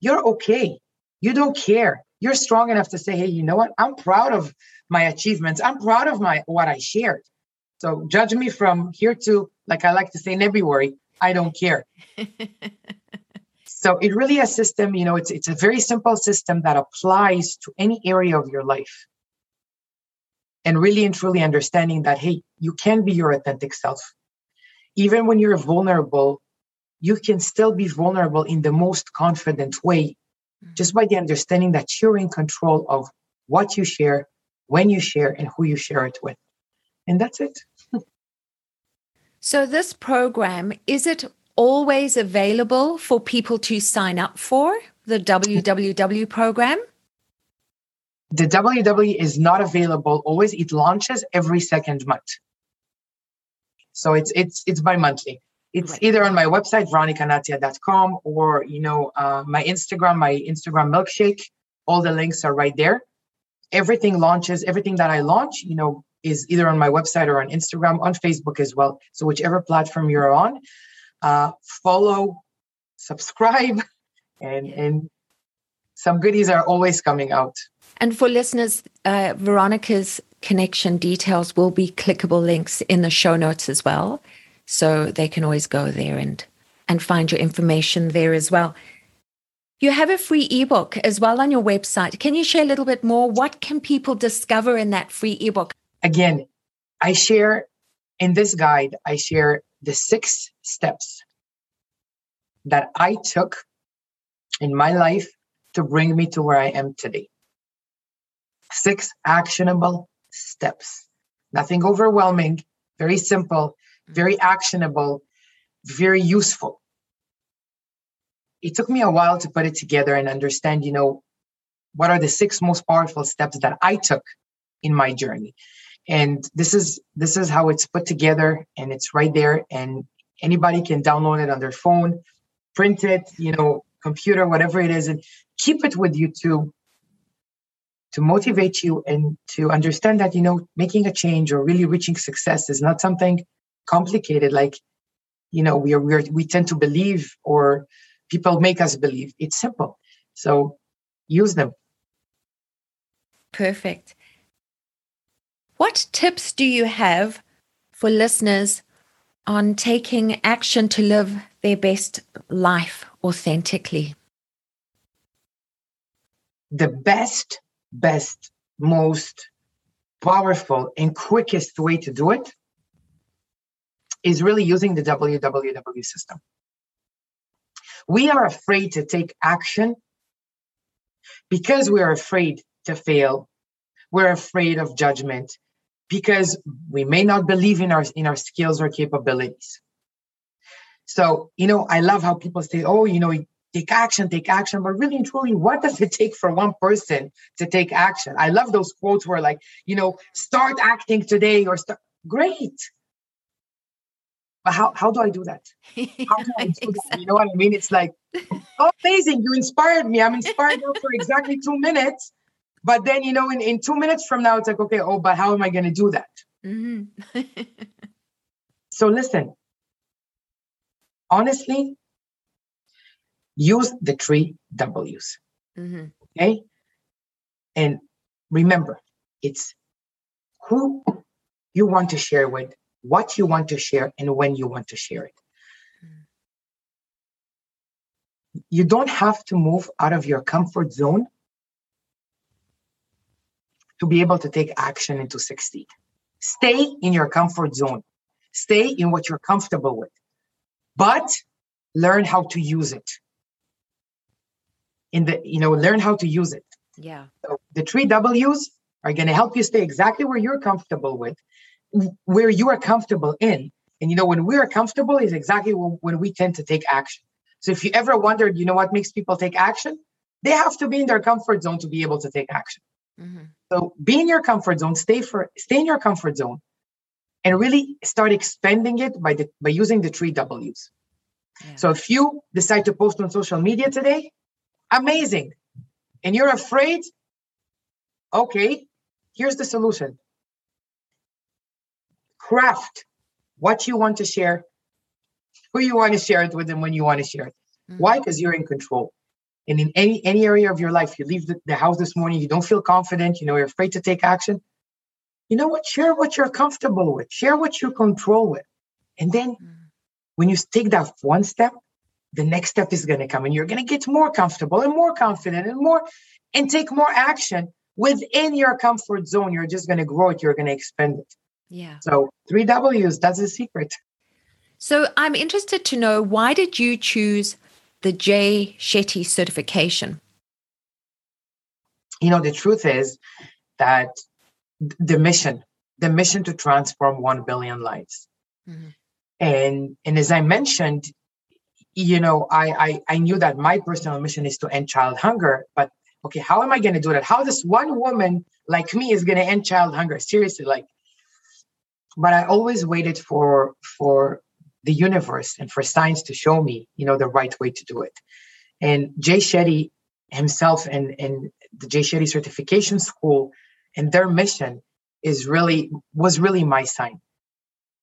you're 0.00 0.22
okay. 0.32 0.78
You 1.20 1.34
don't 1.34 1.56
care. 1.56 2.04
You're 2.20 2.34
strong 2.34 2.70
enough 2.70 2.90
to 2.90 2.98
say, 2.98 3.16
hey, 3.16 3.26
you 3.26 3.42
know 3.42 3.56
what? 3.56 3.72
I'm 3.78 3.94
proud 3.94 4.32
of 4.32 4.54
my 4.90 5.04
achievements. 5.04 5.60
I'm 5.62 5.78
proud 5.78 6.08
of 6.08 6.20
my 6.20 6.42
what 6.46 6.68
I 6.68 6.78
shared. 6.78 7.22
So 7.78 8.06
judge 8.10 8.34
me 8.34 8.50
from 8.50 8.92
here 8.92 9.14
to, 9.24 9.50
like 9.66 9.84
I 9.84 9.92
like 9.92 10.10
to 10.10 10.18
say 10.18 10.32
in 10.32 10.40
February, 10.40 10.96
I 11.20 11.32
don't 11.32 11.56
care. 11.58 11.86
so 13.66 13.96
it 13.98 14.14
really 14.14 14.38
a 14.38 14.46
system, 14.46 14.94
you 14.94 15.06
know, 15.06 15.16
it's 15.16 15.30
it's 15.30 15.48
a 15.48 15.54
very 15.54 15.80
simple 15.80 16.16
system 16.16 16.62
that 16.62 16.76
applies 16.76 17.56
to 17.64 17.72
any 17.78 18.00
area 18.04 18.38
of 18.38 18.48
your 18.48 18.64
life. 18.64 19.06
And 20.66 20.78
really 20.78 21.06
and 21.06 21.14
truly 21.14 21.42
understanding 21.42 22.02
that, 22.02 22.18
hey, 22.18 22.42
you 22.58 22.74
can 22.74 23.04
be 23.04 23.12
your 23.12 23.32
authentic 23.32 23.72
self. 23.72 24.00
Even 24.94 25.26
when 25.26 25.38
you're 25.38 25.56
vulnerable, 25.56 26.42
you 27.00 27.16
can 27.16 27.40
still 27.40 27.72
be 27.72 27.88
vulnerable 27.88 28.42
in 28.42 28.60
the 28.60 28.72
most 28.72 29.12
confident 29.14 29.82
way 29.82 30.16
mm. 30.62 30.76
just 30.76 30.92
by 30.92 31.06
the 31.06 31.16
understanding 31.16 31.72
that 31.72 31.88
you're 32.02 32.18
in 32.18 32.28
control 32.28 32.84
of 32.90 33.08
what 33.46 33.78
you 33.78 33.84
share, 33.84 34.28
when 34.70 34.88
you 34.88 35.00
share, 35.00 35.30
and 35.38 35.48
who 35.54 35.64
you 35.64 35.76
share 35.76 36.06
it 36.06 36.18
with. 36.22 36.36
And 37.08 37.20
that's 37.20 37.40
it. 37.40 37.58
so, 39.40 39.66
this 39.66 39.92
program, 39.92 40.72
is 40.86 41.06
it 41.06 41.24
always 41.56 42.16
available 42.16 42.96
for 42.96 43.20
people 43.20 43.58
to 43.58 43.80
sign 43.80 44.18
up 44.18 44.38
for 44.38 44.78
the 45.06 45.18
WWW 45.18 46.28
program? 46.28 46.78
The 48.30 48.46
WW 48.46 49.14
is 49.16 49.38
not 49.38 49.60
available 49.60 50.22
always. 50.24 50.54
It 50.54 50.70
launches 50.70 51.24
every 51.32 51.60
second 51.60 52.06
month. 52.06 52.30
So 53.92 54.14
it's 54.14 54.32
it's 54.36 54.62
it's 54.66 54.80
bi-monthly. 54.80 55.40
It's 55.72 55.92
right. 55.92 56.02
either 56.02 56.24
on 56.24 56.34
my 56.34 56.44
website, 56.44 56.86
veronicanatia.com, 56.90 58.18
or 58.24 58.64
you 58.64 58.80
know, 58.80 59.10
uh, 59.16 59.42
my 59.46 59.62
Instagram, 59.64 60.16
my 60.16 60.34
Instagram 60.34 60.88
milkshake. 60.94 61.42
All 61.86 62.02
the 62.02 62.12
links 62.12 62.44
are 62.44 62.54
right 62.54 62.76
there. 62.76 63.02
Everything 63.72 64.18
launches, 64.18 64.64
everything 64.64 64.96
that 64.96 65.10
I 65.10 65.20
launch, 65.20 65.62
you 65.62 65.76
know, 65.76 66.04
is 66.22 66.46
either 66.48 66.68
on 66.68 66.78
my 66.78 66.88
website 66.88 67.28
or 67.28 67.40
on 67.40 67.48
Instagram, 67.48 68.00
on 68.00 68.14
Facebook 68.14 68.60
as 68.60 68.74
well. 68.74 69.00
So 69.12 69.26
whichever 69.26 69.62
platform 69.62 70.10
you're 70.10 70.32
on, 70.32 70.60
uh, 71.22 71.52
follow, 71.82 72.42
subscribe, 72.96 73.80
and 74.40 74.66
and 74.66 75.10
some 75.94 76.18
goodies 76.18 76.48
are 76.48 76.62
always 76.62 77.02
coming 77.02 77.30
out. 77.30 77.56
And 77.98 78.16
for 78.16 78.28
listeners, 78.28 78.82
uh, 79.04 79.34
Veronica's 79.36 80.20
connection 80.40 80.96
details 80.96 81.54
will 81.54 81.70
be 81.70 81.90
clickable 81.90 82.42
links 82.42 82.80
in 82.82 83.02
the 83.02 83.10
show 83.10 83.36
notes 83.36 83.68
as 83.68 83.84
well. 83.84 84.22
So 84.66 85.06
they 85.06 85.28
can 85.28 85.44
always 85.44 85.66
go 85.66 85.90
there 85.90 86.16
and, 86.16 86.42
and 86.88 87.02
find 87.02 87.30
your 87.30 87.40
information 87.40 88.08
there 88.08 88.32
as 88.32 88.50
well. 88.50 88.74
You 89.80 89.92
have 89.92 90.10
a 90.10 90.18
free 90.18 90.46
ebook 90.50 90.98
as 90.98 91.20
well 91.20 91.40
on 91.40 91.50
your 91.50 91.62
website. 91.62 92.20
Can 92.20 92.34
you 92.34 92.44
share 92.44 92.64
a 92.64 92.66
little 92.66 92.84
bit 92.84 93.02
more? 93.02 93.30
What 93.30 93.62
can 93.62 93.80
people 93.80 94.14
discover 94.14 94.76
in 94.76 94.90
that 94.90 95.10
free 95.10 95.38
ebook? 95.40 95.72
Again, 96.02 96.46
I 97.00 97.14
share 97.14 97.66
in 98.18 98.34
this 98.34 98.54
guide, 98.54 98.96
I 99.06 99.16
share 99.16 99.62
the 99.80 99.94
six 99.94 100.50
steps 100.60 101.22
that 102.66 102.88
I 102.94 103.16
took 103.24 103.56
in 104.60 104.76
my 104.76 104.92
life 104.92 105.28
to 105.72 105.82
bring 105.82 106.14
me 106.14 106.26
to 106.26 106.42
where 106.42 106.58
I 106.58 106.66
am 106.66 106.92
today. 106.92 107.30
Six 108.70 109.08
actionable 109.24 110.10
steps. 110.30 111.08
Nothing 111.54 111.86
overwhelming, 111.86 112.62
very 112.98 113.16
simple, 113.16 113.76
very 114.06 114.38
actionable, 114.38 115.22
very 115.86 116.20
useful. 116.20 116.79
It 118.62 118.74
took 118.74 118.88
me 118.88 119.02
a 119.02 119.10
while 119.10 119.38
to 119.38 119.50
put 119.50 119.66
it 119.66 119.74
together 119.74 120.14
and 120.14 120.28
understand, 120.28 120.84
you 120.84 120.92
know, 120.92 121.22
what 121.94 122.10
are 122.10 122.18
the 122.18 122.28
six 122.28 122.62
most 122.62 122.86
powerful 122.86 123.24
steps 123.24 123.58
that 123.60 123.78
I 123.82 123.96
took 123.96 124.22
in 124.82 124.94
my 124.94 125.12
journey. 125.12 125.54
And 126.08 126.44
this 126.54 126.74
is 126.74 127.00
this 127.16 127.36
is 127.36 127.48
how 127.48 127.68
it's 127.68 127.86
put 127.86 128.06
together 128.06 128.66
and 128.76 128.92
it's 128.92 129.14
right 129.14 129.32
there 129.32 129.64
and 129.70 130.04
anybody 130.42 130.82
can 130.82 131.02
download 131.02 131.42
it 131.42 131.50
on 131.50 131.60
their 131.60 131.72
phone, 131.72 132.22
print 132.74 133.04
it, 133.04 133.30
you 133.38 133.52
know, 133.52 133.84
computer, 134.02 134.46
whatever 134.48 134.80
it 134.80 134.90
is, 134.90 135.08
and 135.08 135.22
keep 135.58 135.84
it 135.84 135.96
with 135.96 136.16
you 136.16 136.32
to 136.42 136.72
to 138.12 138.20
motivate 138.20 138.82
you 138.82 139.04
and 139.06 139.38
to 139.46 139.70
understand 139.70 140.20
that 140.20 140.34
you 140.34 140.42
know 140.42 140.66
making 140.76 141.06
a 141.06 141.12
change 141.12 141.52
or 141.52 141.62
really 141.62 141.84
reaching 141.84 142.16
success 142.16 142.68
is 142.68 142.82
not 142.82 143.00
something 143.00 143.44
complicated 143.86 144.52
like 144.52 144.76
you 145.50 145.62
know 145.62 145.76
we 145.76 145.92
are 145.94 146.00
we, 146.00 146.14
are, 146.14 146.22
we 146.30 146.44
tend 146.44 146.68
to 146.68 146.74
believe 146.74 147.36
or 147.44 147.86
people 148.30 148.60
make 148.60 148.80
us 148.80 148.96
believe. 148.96 149.34
It's 149.38 149.60
simple. 149.60 149.98
So 150.34 150.78
use 151.28 151.54
them. 151.54 151.72
Perfect. 153.52 154.14
What 155.76 156.06
tips 156.12 156.52
do 156.52 156.64
you 156.64 156.84
have 156.84 157.42
for 157.92 158.08
listeners 158.08 158.82
on 159.46 159.74
taking 159.74 160.42
action 160.44 160.88
to 160.90 161.02
live 161.02 161.42
their 161.62 161.76
best 161.76 162.20
life 162.48 163.04
authentically? 163.24 164.14
The 166.70 166.88
best 166.88 167.60
best 167.92 168.52
most 168.78 169.50
powerful 170.22 170.92
and 170.96 171.14
quickest 171.14 171.78
way 171.78 171.96
to 171.98 172.12
do 172.12 172.30
it 172.30 172.52
is 174.22 174.42
really 174.42 174.64
using 174.64 174.94
the 174.94 175.02
WWW 175.02 176.04
system. 176.04 176.38
We 178.10 178.28
are 178.28 178.44
afraid 178.44 178.94
to 178.94 179.06
take 179.06 179.36
action 179.40 179.94
because 181.48 181.88
we're 181.88 182.10
afraid 182.10 182.60
to 182.86 182.96
fail. 182.96 183.48
We're 184.10 184.32
afraid 184.32 184.78
of 184.78 184.96
judgment 184.96 185.56
because 186.08 186.60
we 186.90 187.04
may 187.04 187.22
not 187.22 187.46
believe 187.46 187.80
in 187.80 187.92
our 187.92 188.04
in 188.16 188.26
our 188.26 188.34
skills 188.34 188.80
or 188.80 188.88
capabilities. 188.88 189.80
So, 191.06 191.52
you 191.56 191.68
know, 191.68 191.86
I 191.88 192.00
love 192.00 192.24
how 192.24 192.34
people 192.34 192.62
say, 192.62 192.82
"Oh, 192.82 193.04
you 193.04 193.20
know, 193.20 193.32
take 193.74 193.92
action, 193.92 194.28
take 194.28 194.48
action." 194.48 194.82
But 194.82 194.98
really 194.98 195.14
and 195.14 195.26
truly, 195.26 195.54
what 195.54 195.80
does 195.80 196.00
it 196.00 196.10
take 196.10 196.34
for 196.34 196.50
one 196.50 196.72
person 196.80 197.30
to 197.58 197.66
take 197.66 197.92
action? 197.92 198.34
I 198.36 198.48
love 198.48 198.72
those 198.72 198.92
quotes 198.92 199.24
where 199.24 199.40
like, 199.40 199.60
you 199.86 199.94
know, 199.94 200.18
start 200.34 200.78
acting 200.82 201.22
today 201.22 201.66
or 201.66 201.76
start 201.76 202.00
great 202.26 202.80
but 204.64 204.74
how, 204.74 204.92
how 204.94 205.10
do 205.10 205.20
I 205.20 205.30
do 205.30 205.44
that? 205.44 205.62
How 206.28 206.36
do 206.36 206.52
I 206.58 206.66
do 206.66 206.72
exactly. 206.82 207.00
that? 207.10 207.20
You 207.20 207.26
know 207.26 207.34
what 207.34 207.48
I 207.52 207.56
mean? 207.56 207.72
It's 207.72 207.90
like, 207.90 208.12
oh, 208.78 208.90
amazing. 209.04 209.42
You 209.42 209.52
inspired 209.54 210.08
me. 210.08 210.20
I'm 210.20 210.34
inspired 210.34 210.80
for 210.80 211.10
exactly 211.12 211.58
two 211.58 211.78
minutes. 211.78 212.32
But 212.84 213.04
then, 213.04 213.22
you 213.22 213.32
know, 213.32 213.50
in, 213.50 213.60
in 213.60 213.80
two 213.80 213.96
minutes 213.96 214.26
from 214.26 214.42
now, 214.42 214.58
it's 214.58 214.68
like, 214.68 214.80
okay, 214.80 215.00
oh, 215.00 215.18
but 215.18 215.36
how 215.36 215.52
am 215.54 215.62
I 215.62 215.70
going 215.70 215.84
to 215.84 215.90
do 215.90 216.10
that? 216.10 216.28
Mm-hmm. 216.64 217.40
so 218.90 219.08
listen, 219.08 219.54
honestly, 221.30 221.96
use 223.56 223.92
the 224.00 224.14
three 224.14 224.56
W's. 224.74 225.38
Mm-hmm. 225.78 226.06
Okay. 226.38 226.62
And 227.76 227.98
remember, 228.50 228.98
it's 229.42 229.74
who 230.68 231.02
you 231.74 231.86
want 231.86 232.10
to 232.10 232.18
share 232.18 232.48
with, 232.48 232.74
what 233.02 233.38
you 233.38 233.46
want 233.46 233.68
to 233.68 233.78
share 233.78 234.12
and 234.18 234.34
when 234.36 234.54
you 234.56 234.66
want 234.66 234.88
to 234.88 234.96
share 234.96 235.24
it. 235.24 235.34
You 238.68 238.84
don't 238.84 239.08
have 239.08 239.44
to 239.46 239.56
move 239.56 239.88
out 239.98 240.12
of 240.12 240.26
your 240.26 240.42
comfort 240.42 240.92
zone 240.92 241.26
to 244.00 244.06
be 244.06 244.22
able 244.22 244.38
to 244.38 244.48
take 244.48 244.72
action 244.76 245.18
and 245.18 245.30
to 245.30 245.38
succeed. 245.38 245.86
Stay 246.40 246.92
in 247.02 247.12
your 247.12 247.28
comfort 247.28 247.74
zone. 247.74 248.02
Stay 248.52 248.88
in 248.88 249.10
what 249.10 249.28
you're 249.28 249.38
comfortable 249.38 249.96
with, 249.96 250.10
but 250.96 251.30
learn 251.94 252.24
how 252.24 252.42
to 252.44 252.60
use 252.60 252.92
it. 252.92 253.08
In 255.12 255.24
the, 255.24 255.40
you 255.44 255.60
know, 255.60 255.72
learn 255.72 256.00
how 256.00 256.16
to 256.16 256.26
use 256.26 256.52
it. 256.52 256.64
Yeah. 256.96 257.26
So 257.44 257.58
the 257.74 257.82
three 257.82 258.06
W's 258.06 258.70
are 259.04 259.12
going 259.12 259.28
to 259.28 259.34
help 259.34 259.56
you 259.56 259.62
stay 259.62 259.82
exactly 259.82 260.24
where 260.24 260.38
you're 260.38 260.60
comfortable 260.60 261.16
with 261.16 261.36
where 262.24 262.50
you 262.50 262.70
are 262.70 262.78
comfortable 262.78 263.36
in. 263.40 263.70
And 264.00 264.10
you 264.10 264.16
know, 264.16 264.26
when 264.26 264.46
we're 264.46 264.66
comfortable 264.66 265.18
is 265.18 265.32
exactly 265.32 265.72
when 265.72 266.18
we 266.18 266.32
tend 266.32 266.56
to 266.56 266.64
take 266.64 266.84
action. 266.90 267.22
So 267.60 267.72
if 267.72 267.84
you 267.84 267.90
ever 267.92 268.16
wondered, 268.16 268.58
you 268.58 268.64
know, 268.64 268.74
what 268.74 268.92
makes 268.92 269.12
people 269.12 269.36
take 269.36 269.56
action? 269.56 269.98
They 270.42 270.52
have 270.52 270.78
to 270.78 270.88
be 270.88 271.00
in 271.00 271.06
their 271.06 271.20
comfort 271.20 271.62
zone 271.62 271.78
to 271.80 271.88
be 271.88 272.02
able 272.02 272.18
to 272.20 272.30
take 272.30 272.46
action. 272.50 272.82
Mm-hmm. 273.20 273.44
So 273.70 273.94
be 274.02 274.20
in 274.20 274.28
your 274.28 274.42
comfort 274.42 274.80
zone, 274.80 274.94
stay 274.94 275.20
for 275.20 275.50
stay 275.56 275.76
in 275.76 275.86
your 275.86 275.98
comfort 275.98 276.38
zone, 276.38 276.60
and 277.44 277.60
really 277.60 277.96
start 278.02 278.32
expanding 278.32 278.98
it 278.98 279.20
by 279.20 279.34
the 279.34 279.50
by 279.60 279.70
using 279.70 280.00
the 280.00 280.08
three 280.08 280.30
W's. 280.30 280.90
Yeah. 281.62 281.76
So 281.76 281.90
if 281.90 282.08
you 282.08 282.40
decide 282.54 282.86
to 282.86 282.94
post 282.94 283.20
on 283.20 283.30
social 283.30 283.60
media 283.60 283.90
today, 283.90 284.32
amazing. 284.90 285.52
And 286.24 286.34
you're 286.34 286.50
afraid, 286.50 287.02
okay, 288.32 288.86
here's 289.34 289.56
the 289.56 289.64
solution. 289.64 290.18
Craft 292.48 293.04
what 293.58 293.86
you 293.86 293.96
want 293.96 294.16
to 294.16 294.24
share, 294.24 294.64
who 295.72 295.80
you 295.80 295.96
want 295.96 296.14
to 296.14 296.18
share 296.18 296.42
it 296.42 296.54
with, 296.54 296.70
and 296.70 296.82
when 296.82 296.92
you 296.92 297.04
want 297.04 297.18
to 297.18 297.24
share 297.24 297.48
it. 297.48 297.54
Mm-hmm. 297.90 298.02
Why? 298.02 298.18
Because 298.18 298.40
you're 298.40 298.54
in 298.54 298.66
control. 298.66 299.12
And 299.68 299.78
in 299.78 299.92
any 299.94 300.24
any 300.24 300.46
area 300.46 300.72
of 300.72 300.80
your 300.80 300.90
life, 300.90 301.18
you 301.18 301.26
leave 301.26 301.46
the, 301.46 301.56
the 301.66 301.74
house 301.74 301.98
this 301.98 302.16
morning, 302.16 302.40
you 302.40 302.48
don't 302.48 302.64
feel 302.64 302.82
confident, 302.82 303.40
you 303.40 303.46
know, 303.46 303.56
you're 303.56 303.66
afraid 303.66 303.92
to 303.92 304.00
take 304.00 304.24
action. 304.24 304.60
You 305.48 305.56
know 305.56 305.68
what? 305.68 305.84
Share 305.86 306.14
what 306.14 306.36
you're 306.36 306.48
comfortable 306.48 307.14
with. 307.14 307.28
Share 307.30 307.56
what 307.56 307.80
you 307.80 307.92
control 307.92 308.48
with. 308.48 308.64
And 309.18 309.30
then 309.30 309.50
mm-hmm. 309.50 309.84
when 310.36 310.48
you 310.48 310.56
take 310.72 310.90
that 310.90 311.12
one 311.22 311.44
step, 311.44 311.72
the 312.32 312.44
next 312.44 312.70
step 312.70 312.92
is 312.92 313.04
going 313.06 313.20
to 313.20 313.28
come 313.28 313.44
and 313.44 313.52
you're 313.54 313.66
going 313.66 313.84
to 313.84 313.88
get 313.88 314.06
more 314.06 314.30
comfortable 314.30 314.80
and 314.80 314.92
more 314.92 315.14
confident 315.14 315.66
and 315.66 315.76
more 315.76 316.02
and 316.54 316.70
take 316.70 316.90
more 316.92 317.10
action 317.10 317.72
within 317.96 318.54
your 318.54 318.78
comfort 318.78 319.26
zone. 319.28 319.52
You're 319.52 319.66
just 319.66 319.86
going 319.88 319.98
to 319.98 320.04
grow 320.04 320.30
it. 320.30 320.42
You're 320.42 320.54
going 320.54 320.66
to 320.66 320.72
expand 320.72 321.18
it. 321.18 321.34
Yeah. 321.70 321.98
So 322.02 322.28
three 322.48 322.64
W's, 322.64 323.18
that's 323.18 323.38
the 323.38 323.48
secret. 323.48 323.94
So 324.78 325.06
I'm 325.16 325.34
interested 325.34 325.84
to 325.86 325.96
know 325.96 326.20
why 326.20 326.52
did 326.52 326.78
you 326.78 326.96
choose 326.96 327.56
the 328.02 328.12
Jay 328.12 328.76
Shetty 328.78 329.24
certification? 329.24 330.20
You 332.20 332.30
know, 332.30 332.40
the 332.40 332.52
truth 332.52 332.84
is 332.84 333.18
that 333.78 334.08
the 334.80 335.18
mission, 335.18 335.62
the 335.98 336.10
mission 336.10 336.44
to 336.44 336.54
transform 336.54 337.22
1 337.22 337.44
billion 337.44 337.80
lives. 337.80 338.26
Mm-hmm. 338.68 338.88
And, 339.38 339.96
and 340.04 340.18
as 340.18 340.30
I 340.30 340.40
mentioned, 340.40 341.04
you 341.94 342.20
know, 342.20 342.46
I, 342.50 342.70
I, 342.70 343.00
I 343.08 343.18
knew 343.18 343.38
that 343.38 343.56
my 343.56 343.78
personal 343.78 344.20
mission 344.20 344.46
is 344.46 344.58
to 344.58 344.68
end 344.68 344.88
child 344.88 345.18
hunger, 345.18 345.66
but 345.74 345.90
okay, 346.24 346.40
how 346.40 346.62
am 346.62 346.72
I 346.72 346.78
going 346.78 346.94
to 346.94 347.00
do 347.00 347.12
that? 347.12 347.24
How 347.24 347.42
this 347.42 347.62
one 347.62 347.98
woman 347.98 348.44
like 348.68 348.94
me 348.94 349.12
is 349.12 349.24
going 349.24 349.38
to 349.38 349.44
end 349.44 349.64
child 349.64 349.94
hunger? 349.94 350.18
Seriously, 350.18 350.64
like, 350.64 350.86
but 352.16 352.32
I 352.32 352.44
always 352.44 352.84
waited 352.84 353.18
for, 353.18 353.74
for 353.98 354.40
the 354.84 354.92
universe 354.92 355.56
and 355.58 355.70
for 355.70 355.82
science 355.82 356.22
to 356.24 356.34
show 356.34 356.62
me, 356.62 356.88
you 356.96 357.06
know, 357.06 357.16
the 357.16 357.28
right 357.28 357.54
way 357.60 357.70
to 357.70 357.84
do 357.84 358.02
it. 358.02 358.18
And 358.80 359.12
Jay 359.18 359.38
Shetty 359.38 359.90
himself 360.28 360.86
and, 360.86 361.14
and 361.18 361.50
the 361.76 361.86
Jay 361.86 362.00
Shetty 362.00 362.28
certification 362.28 362.98
school 362.98 363.52
and 363.96 364.10
their 364.12 364.28
mission 364.28 364.82
is 365.22 365.46
really 365.46 365.90
was 366.14 366.40
really 366.40 366.64
my 366.64 366.84
sign. 366.84 367.20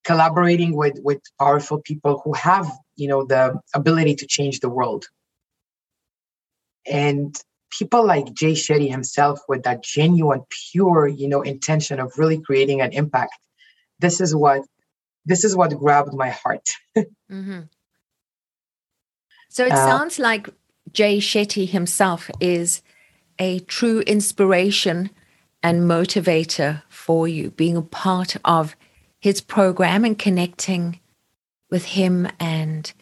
Collaborating 0.03 0.75
with 0.75 0.99
with 1.03 1.21
powerful 1.39 1.81
people 1.81 2.21
who 2.23 2.33
have, 2.33 2.71
you 2.95 3.07
know, 3.07 3.25
the 3.25 3.59
ability 3.73 4.15
to 4.15 4.27
change 4.27 4.59
the 4.59 4.69
world. 4.69 5.05
And 6.85 7.35
people 7.77 8.05
like 8.05 8.33
Jay 8.33 8.53
Shetty 8.53 8.89
himself 8.89 9.41
with 9.49 9.63
that 9.63 9.83
genuine, 9.83 10.43
pure, 10.71 11.07
you 11.07 11.27
know, 11.27 11.41
intention 11.41 11.99
of 11.99 12.13
really 12.17 12.39
creating 12.39 12.81
an 12.81 12.93
impact. 12.93 13.37
This 13.99 14.21
is 14.21 14.35
what 14.35 14.61
this 15.25 15.43
is 15.43 15.55
what 15.55 15.77
grabbed 15.77 16.13
my 16.13 16.29
heart. 16.29 16.69
mm-hmm. 16.97 17.61
So 19.49 19.65
it 19.65 19.73
uh, 19.73 19.75
sounds 19.75 20.19
like 20.19 20.49
Jay 20.93 21.17
Shetty 21.17 21.67
himself 21.67 22.29
is 22.39 22.81
a 23.39 23.59
true 23.59 23.99
inspiration 24.01 25.09
and 25.61 25.81
motivator 25.81 26.83
for 26.89 27.27
you, 27.27 27.51
being 27.51 27.75
a 27.75 27.81
part 27.81 28.37
of 28.45 28.75
his 29.19 29.41
program 29.41 30.05
and 30.05 30.17
connecting 30.17 30.99
with 31.69 31.85
him 31.85 32.27
and 32.39 32.93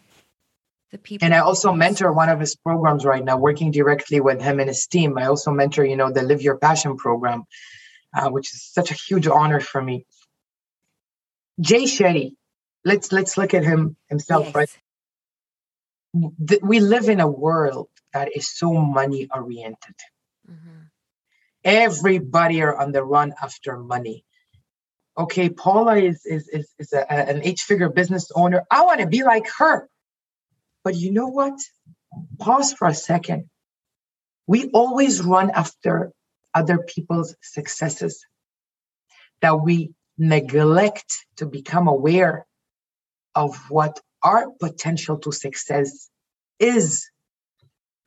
the 0.90 0.98
people. 0.98 1.24
And 1.24 1.34
I 1.34 1.38
also 1.38 1.72
mentor 1.72 2.12
one 2.12 2.28
of 2.28 2.40
his 2.40 2.56
programs 2.56 3.04
right 3.04 3.24
now, 3.24 3.36
working 3.36 3.70
directly 3.70 4.20
with 4.20 4.40
him 4.40 4.58
and 4.58 4.68
his 4.68 4.86
team. 4.86 5.18
I 5.18 5.26
also 5.26 5.50
mentor, 5.50 5.84
you 5.84 5.96
know, 5.96 6.10
the 6.10 6.22
Live 6.22 6.42
Your 6.42 6.58
Passion 6.58 6.96
program, 6.96 7.44
uh, 8.16 8.30
which 8.30 8.52
is 8.52 8.62
such 8.62 8.90
a 8.90 8.94
huge 8.94 9.26
honor 9.26 9.60
for 9.60 9.82
me. 9.82 10.06
Jay 11.60 11.84
Shetty, 11.84 12.34
let's 12.84 13.12
let's 13.12 13.36
look 13.38 13.54
at 13.54 13.64
him 13.64 13.96
himself, 14.08 14.46
yes. 14.46 14.54
right? 14.54 14.78
We 16.62 16.80
live 16.80 17.08
in 17.08 17.20
a 17.20 17.28
world 17.28 17.88
that 18.12 18.34
is 18.34 18.48
so 18.48 18.72
money 18.72 19.28
oriented. 19.34 19.96
Mm-hmm. 20.50 20.80
Everybody 21.64 22.62
are 22.62 22.76
on 22.76 22.92
the 22.92 23.04
run 23.04 23.34
after 23.42 23.76
money. 23.78 24.24
Okay, 25.18 25.48
Paula 25.48 25.96
is 25.96 26.24
is 26.24 26.48
is, 26.48 26.68
is 26.78 26.92
a, 26.92 27.10
an 27.10 27.40
eight 27.42 27.58
figure 27.58 27.88
business 27.88 28.30
owner. 28.34 28.64
I 28.70 28.82
want 28.82 29.00
to 29.00 29.06
be 29.06 29.24
like 29.24 29.46
her. 29.58 29.88
But 30.84 30.94
you 30.94 31.10
know 31.10 31.28
what? 31.28 31.58
Pause 32.38 32.74
for 32.74 32.88
a 32.88 32.94
second. 32.94 33.50
We 34.46 34.70
always 34.70 35.22
run 35.22 35.50
after 35.50 36.12
other 36.54 36.78
people's 36.78 37.34
successes. 37.42 38.24
That 39.42 39.60
we 39.60 39.92
neglect 40.18 41.26
to 41.36 41.46
become 41.46 41.88
aware 41.88 42.46
of 43.34 43.56
what 43.70 44.00
our 44.22 44.50
potential 44.58 45.18
to 45.18 45.32
success 45.32 46.08
is. 46.58 47.08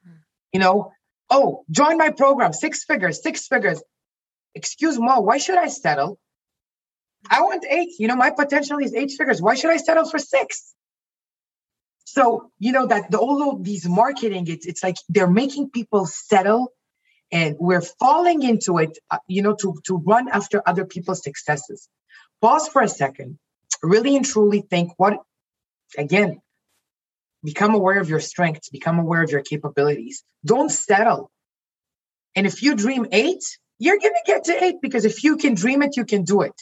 Hmm. 0.03 0.12
You 0.53 0.60
know, 0.60 0.91
oh, 1.30 1.64
join 1.70 1.97
my 1.97 2.10
program, 2.10 2.53
six 2.53 2.84
figures, 2.84 3.22
six 3.22 3.47
figures. 3.47 3.82
Excuse 4.55 4.99
me, 4.99 5.07
why 5.07 5.38
should 5.38 5.57
I 5.57 5.68
settle? 5.68 6.20
I 7.30 7.41
want 7.41 7.66
eight. 7.70 7.91
You 7.99 8.07
know, 8.07 8.16
my 8.16 8.32
potential 8.32 8.80
is 8.80 8.93
eight 8.93 9.12
figures. 9.12 9.41
Why 9.41 9.55
should 9.55 9.72
I 9.72 9.78
settle 9.78 10.10
for 10.10 10.20
six? 10.20 10.74
So, 12.05 12.51
you 12.57 12.72
know, 12.72 12.88
that 12.88 13.12
the, 13.12 13.20
all 13.20 13.51
of 13.51 13.64
these 13.64 13.88
marketing, 13.88 14.47
it's, 14.47 14.66
it's 14.66 14.84
like 14.84 14.95
they're 15.10 15.30
making 15.30 15.70
people 15.70 16.07
settle 16.07 16.74
and 17.32 17.55
we're 17.59 17.82
falling 17.82 18.43
into 18.43 18.77
it, 18.80 18.97
uh, 19.11 19.17
you 19.27 19.41
know, 19.41 19.55
to, 19.55 19.75
to 19.86 19.97
run 19.97 20.27
after 20.30 20.61
other 20.67 20.86
people's 20.86 21.23
successes 21.23 21.88
pause 22.41 22.67
for 22.67 22.82
a 22.82 22.88
second, 22.88 23.38
really 23.84 24.15
and 24.15 24.25
truly 24.25 24.61
think 24.61 24.93
what, 24.97 25.17
again, 25.97 26.41
become 27.43 27.75
aware 27.75 27.99
of 27.99 28.09
your 28.09 28.19
strengths, 28.19 28.69
become 28.69 28.99
aware 28.99 29.23
of 29.23 29.32
your 29.32 29.41
capabilities. 29.41 30.23
Don't 30.45 30.71
settle. 30.71 31.32
And 32.36 32.45
if 32.45 32.61
you 32.61 32.75
dream 32.75 33.07
eight, 33.11 33.43
you're 33.77 33.97
going 33.97 34.13
to 34.13 34.32
get 34.32 34.43
to 34.45 34.63
eight 34.63 34.75
because 34.82 35.05
if 35.05 35.23
you 35.23 35.38
can 35.38 35.55
dream 35.55 35.82
it, 35.82 35.97
you 35.97 36.05
can 36.05 36.23
do 36.23 36.41
it. 36.41 36.53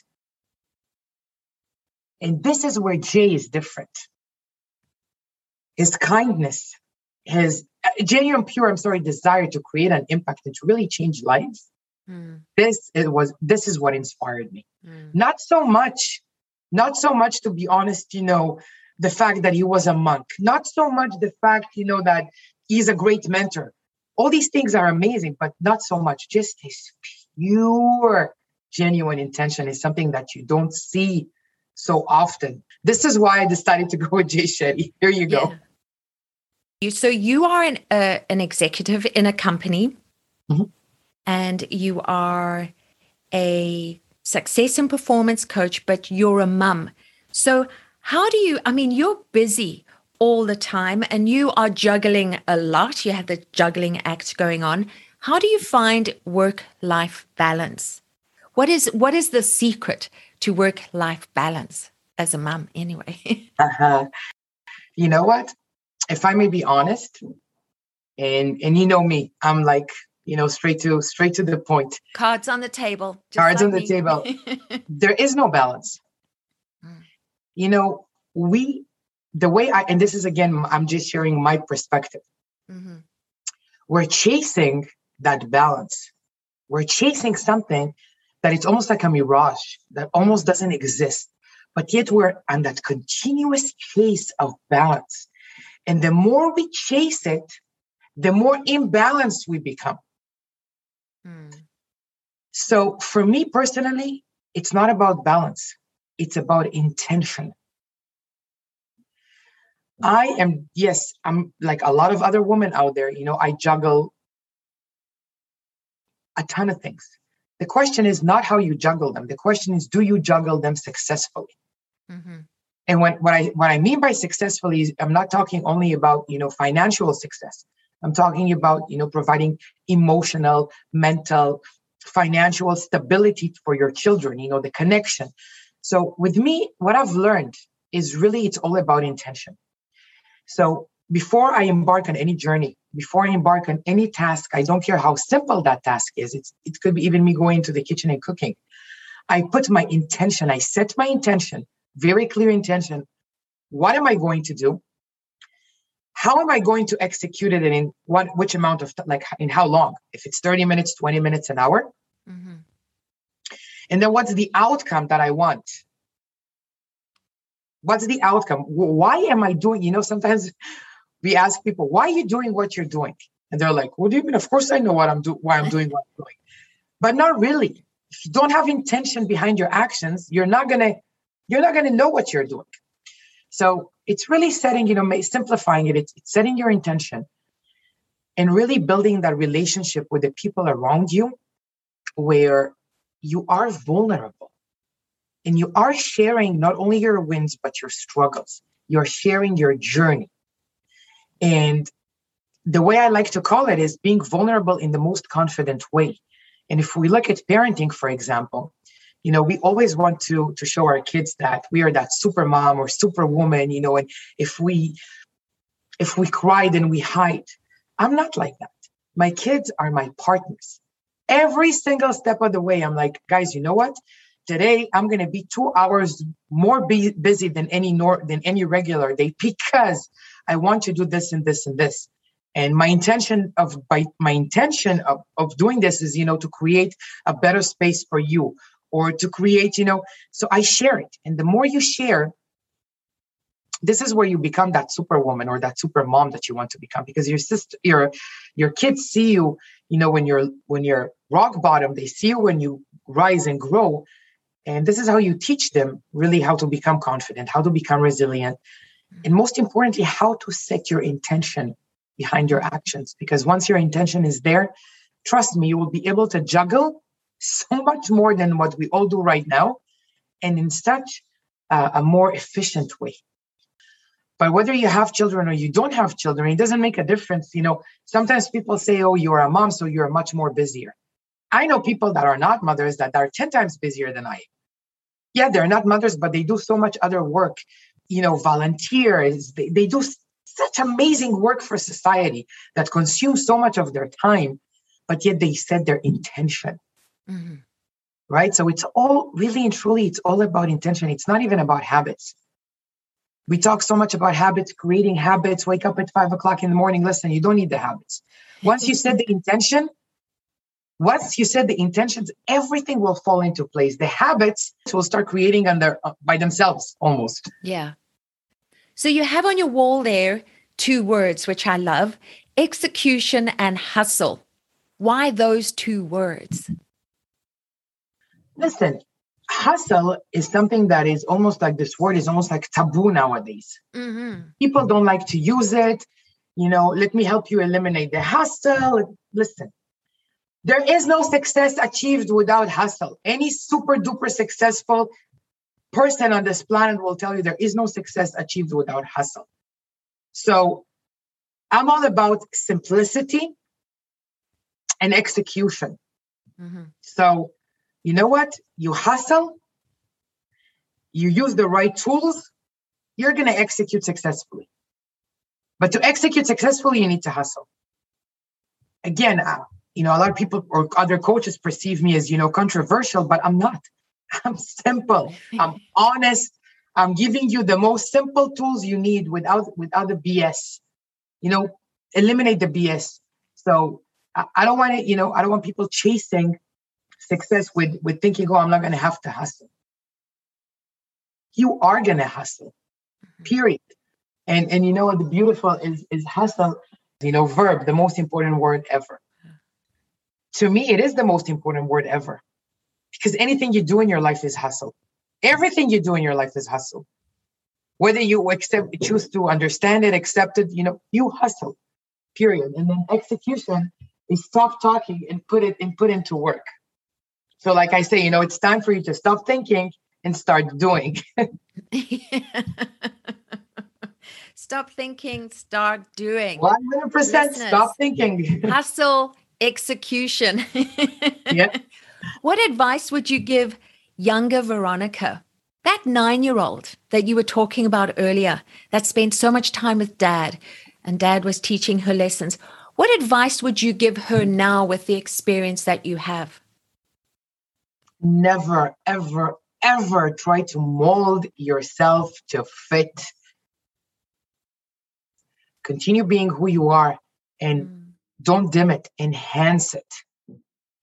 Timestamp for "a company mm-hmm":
39.25-40.63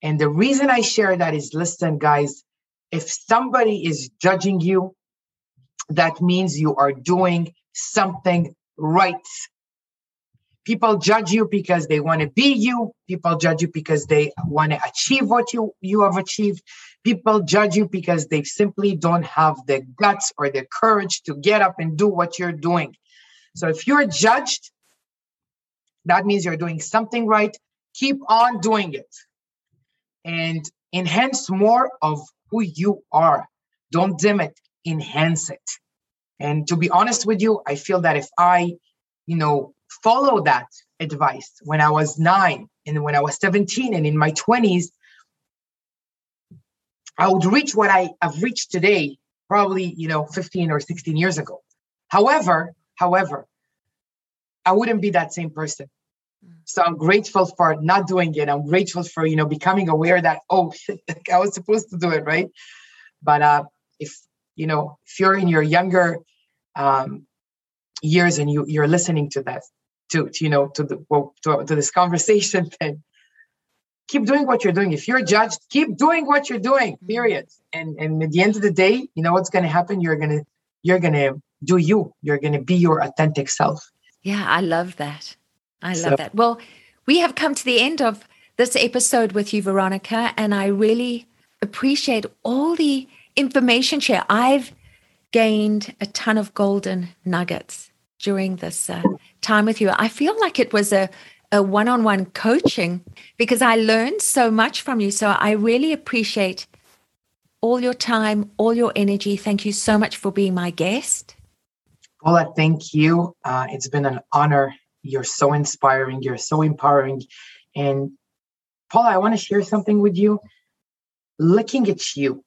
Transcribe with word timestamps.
And 0.03 0.19
the 0.19 0.29
reason 0.29 0.69
I 0.69 0.81
share 0.81 1.15
that 1.15 1.33
is 1.33 1.53
listen, 1.53 1.97
guys, 1.97 2.43
if 2.91 3.09
somebody 3.09 3.85
is 3.85 4.09
judging 4.21 4.59
you, 4.59 4.95
that 5.89 6.21
means 6.21 6.59
you 6.59 6.75
are 6.75 6.91
doing 6.91 7.53
something 7.73 8.53
right. 8.77 9.15
People 10.65 10.97
judge 10.97 11.31
you 11.31 11.47
because 11.49 11.85
they 11.87 11.99
want 11.99 12.21
to 12.21 12.27
be 12.27 12.53
you. 12.53 12.91
People 13.07 13.37
judge 13.37 13.61
you 13.61 13.69
because 13.71 14.07
they 14.07 14.31
want 14.45 14.71
to 14.71 14.79
achieve 14.83 15.29
what 15.29 15.53
you, 15.53 15.73
you 15.79 16.01
have 16.01 16.17
achieved. 16.17 16.63
People 17.03 17.41
judge 17.41 17.75
you 17.75 17.87
because 17.87 18.27
they 18.27 18.41
simply 18.41 18.95
don't 18.95 19.25
have 19.25 19.57
the 19.67 19.81
guts 19.95 20.33
or 20.39 20.49
the 20.49 20.65
courage 20.71 21.21
to 21.23 21.35
get 21.35 21.61
up 21.61 21.75
and 21.77 21.97
do 21.97 22.07
what 22.07 22.39
you're 22.39 22.51
doing. 22.51 22.95
So 23.55 23.67
if 23.67 23.85
you're 23.85 24.07
judged, 24.07 24.71
that 26.05 26.25
means 26.25 26.45
you're 26.45 26.57
doing 26.57 26.81
something 26.81 27.27
right. 27.27 27.55
Keep 27.93 28.17
on 28.27 28.59
doing 28.59 28.95
it 28.95 29.15
and 30.23 30.65
enhance 30.91 31.47
more 31.49 31.91
of 32.01 32.21
who 32.49 32.61
you 32.61 33.03
are. 33.11 33.45
Don't 33.91 34.17
dim 34.17 34.39
it, 34.39 34.59
enhance 34.85 35.51
it. 35.51 35.61
And 36.39 36.67
to 36.69 36.75
be 36.75 36.89
honest 36.89 37.27
with 37.27 37.39
you, 37.39 37.61
I 37.67 37.75
feel 37.75 38.01
that 38.01 38.17
if 38.17 38.27
I, 38.37 38.73
you 39.27 39.37
know, 39.37 39.74
follow 40.03 40.43
that 40.43 40.67
advice 40.99 41.51
when 41.63 41.81
I 41.81 41.89
was 41.89 42.17
nine 42.17 42.69
and 42.85 43.03
when 43.03 43.15
I 43.15 43.21
was 43.21 43.35
17 43.37 43.93
and 43.93 44.05
in 44.05 44.17
my 44.17 44.31
20s, 44.31 44.85
I 47.17 47.31
would 47.31 47.45
reach 47.45 47.75
what 47.75 47.89
I 47.89 48.09
have 48.21 48.41
reached 48.41 48.71
today, 48.71 49.17
probably, 49.47 49.93
you 49.97 50.07
know, 50.07 50.25
15 50.25 50.71
or 50.71 50.79
16 50.79 51.15
years 51.15 51.37
ago. 51.37 51.61
However, 52.07 52.73
however, 52.95 53.47
I 54.65 54.73
wouldn't 54.73 55.01
be 55.01 55.11
that 55.11 55.33
same 55.33 55.49
person. 55.49 55.89
So 56.65 56.83
I'm 56.83 56.97
grateful 56.97 57.45
for 57.45 57.75
not 57.81 58.07
doing 58.07 58.33
it. 58.35 58.49
I'm 58.49 58.65
grateful 58.67 59.03
for, 59.03 59.25
you 59.25 59.35
know, 59.35 59.45
becoming 59.45 59.89
aware 59.89 60.21
that, 60.21 60.41
oh, 60.49 60.73
I 61.31 61.37
was 61.37 61.53
supposed 61.53 61.89
to 61.91 61.97
do 61.97 62.11
it, 62.11 62.23
right? 62.25 62.49
But 63.21 63.41
uh, 63.41 63.63
if, 63.99 64.15
you 64.55 64.67
know, 64.67 64.97
if 65.05 65.19
you're 65.19 65.35
in 65.35 65.47
your 65.47 65.61
younger 65.61 66.19
um, 66.75 67.25
years 68.01 68.39
and 68.39 68.49
you, 68.49 68.65
you're 68.67 68.87
listening 68.87 69.29
to 69.31 69.43
that, 69.43 69.63
to, 70.11 70.29
to 70.29 70.43
you 70.43 70.49
know, 70.49 70.67
to 70.69 70.83
the 70.83 71.05
well, 71.09 71.33
to, 71.43 71.63
to 71.65 71.75
this 71.75 71.91
conversation, 71.91 72.69
then 72.79 73.03
keep 74.07 74.25
doing 74.25 74.45
what 74.45 74.63
you're 74.63 74.73
doing. 74.73 74.93
If 74.93 75.07
you're 75.07 75.23
judged, 75.23 75.59
keep 75.69 75.97
doing 75.97 76.25
what 76.25 76.49
you're 76.49 76.59
doing, 76.59 76.95
mm-hmm. 76.95 77.07
period. 77.07 77.47
And 77.73 77.99
and 77.99 78.23
at 78.23 78.31
the 78.31 78.41
end 78.41 78.55
of 78.55 78.61
the 78.61 78.71
day, 78.71 79.07
you 79.15 79.23
know 79.23 79.33
what's 79.33 79.49
gonna 79.49 79.67
happen? 79.67 80.01
You're 80.01 80.17
gonna 80.17 80.41
you're 80.83 80.99
gonna 80.99 81.33
do 81.63 81.77
you. 81.77 82.13
You're 82.21 82.39
gonna 82.39 82.61
be 82.61 82.75
your 82.75 83.01
authentic 83.03 83.49
self. 83.49 83.83
Yeah, 84.21 84.45
I 84.47 84.61
love 84.61 84.95
that. 84.97 85.35
I 85.81 85.89
love 85.89 85.97
so, 85.97 86.15
that. 86.15 86.33
Well, 86.33 86.59
we 87.05 87.19
have 87.19 87.35
come 87.35 87.53
to 87.53 87.65
the 87.65 87.79
end 87.79 88.01
of 88.01 88.27
this 88.57 88.75
episode 88.75 89.33
with 89.33 89.53
you, 89.53 89.61
Veronica, 89.61 90.33
and 90.37 90.55
I 90.55 90.67
really 90.67 91.27
appreciate 91.61 92.25
all 92.43 92.75
the 92.75 93.07
information 93.35 93.99
share. 93.99 94.23
I've 94.29 94.73
gained 95.31 95.93
a 95.99 96.05
ton 96.05 96.37
of 96.37 96.53
golden 96.53 97.09
nuggets 97.25 97.91
during 98.19 98.57
this 98.57 98.89
uh, 98.89 99.03
time 99.41 99.65
with 99.65 99.81
you. 99.81 99.91
I 99.93 100.07
feel 100.07 100.39
like 100.39 100.59
it 100.59 100.73
was 100.73 100.91
a 100.93 101.09
a 101.51 101.61
one-on-one 101.61 102.25
coaching 102.27 103.03
because 103.37 103.61
I 103.61 103.75
learned 103.75 104.21
so 104.21 104.49
much 104.49 104.81
from 104.81 104.99
you. 104.99 105.11
So 105.11 105.29
I 105.29 105.51
really 105.51 105.93
appreciate 105.93 106.67
all 107.61 107.79
your 107.79 107.93
time, 107.93 108.51
all 108.57 108.73
your 108.73 108.91
energy. 108.95 109.37
Thank 109.37 109.63
you 109.63 109.71
so 109.71 109.97
much 109.97 110.17
for 110.17 110.31
being 110.31 110.53
my 110.53 110.71
guest. 110.71 111.35
Paula, 112.23 112.51
thank 112.55 112.93
you. 112.93 113.35
Uh, 113.43 113.67
it's 113.69 113.87
been 113.87 114.05
an 114.05 114.19
honor 114.33 114.73
you're 115.05 115.23
so 115.23 115.53
inspiring. 115.53 116.23
You're 116.23 116.37
so 116.37 116.61
empowering. 116.61 117.21
And 117.75 118.11
Paula, 118.91 119.09
I 119.09 119.17
want 119.17 119.35
to 119.35 119.45
share 119.45 119.61
something 119.61 120.01
with 120.01 120.17
you. 120.17 120.39
Looking 121.37 121.87
at 121.89 122.15
you 122.15 122.43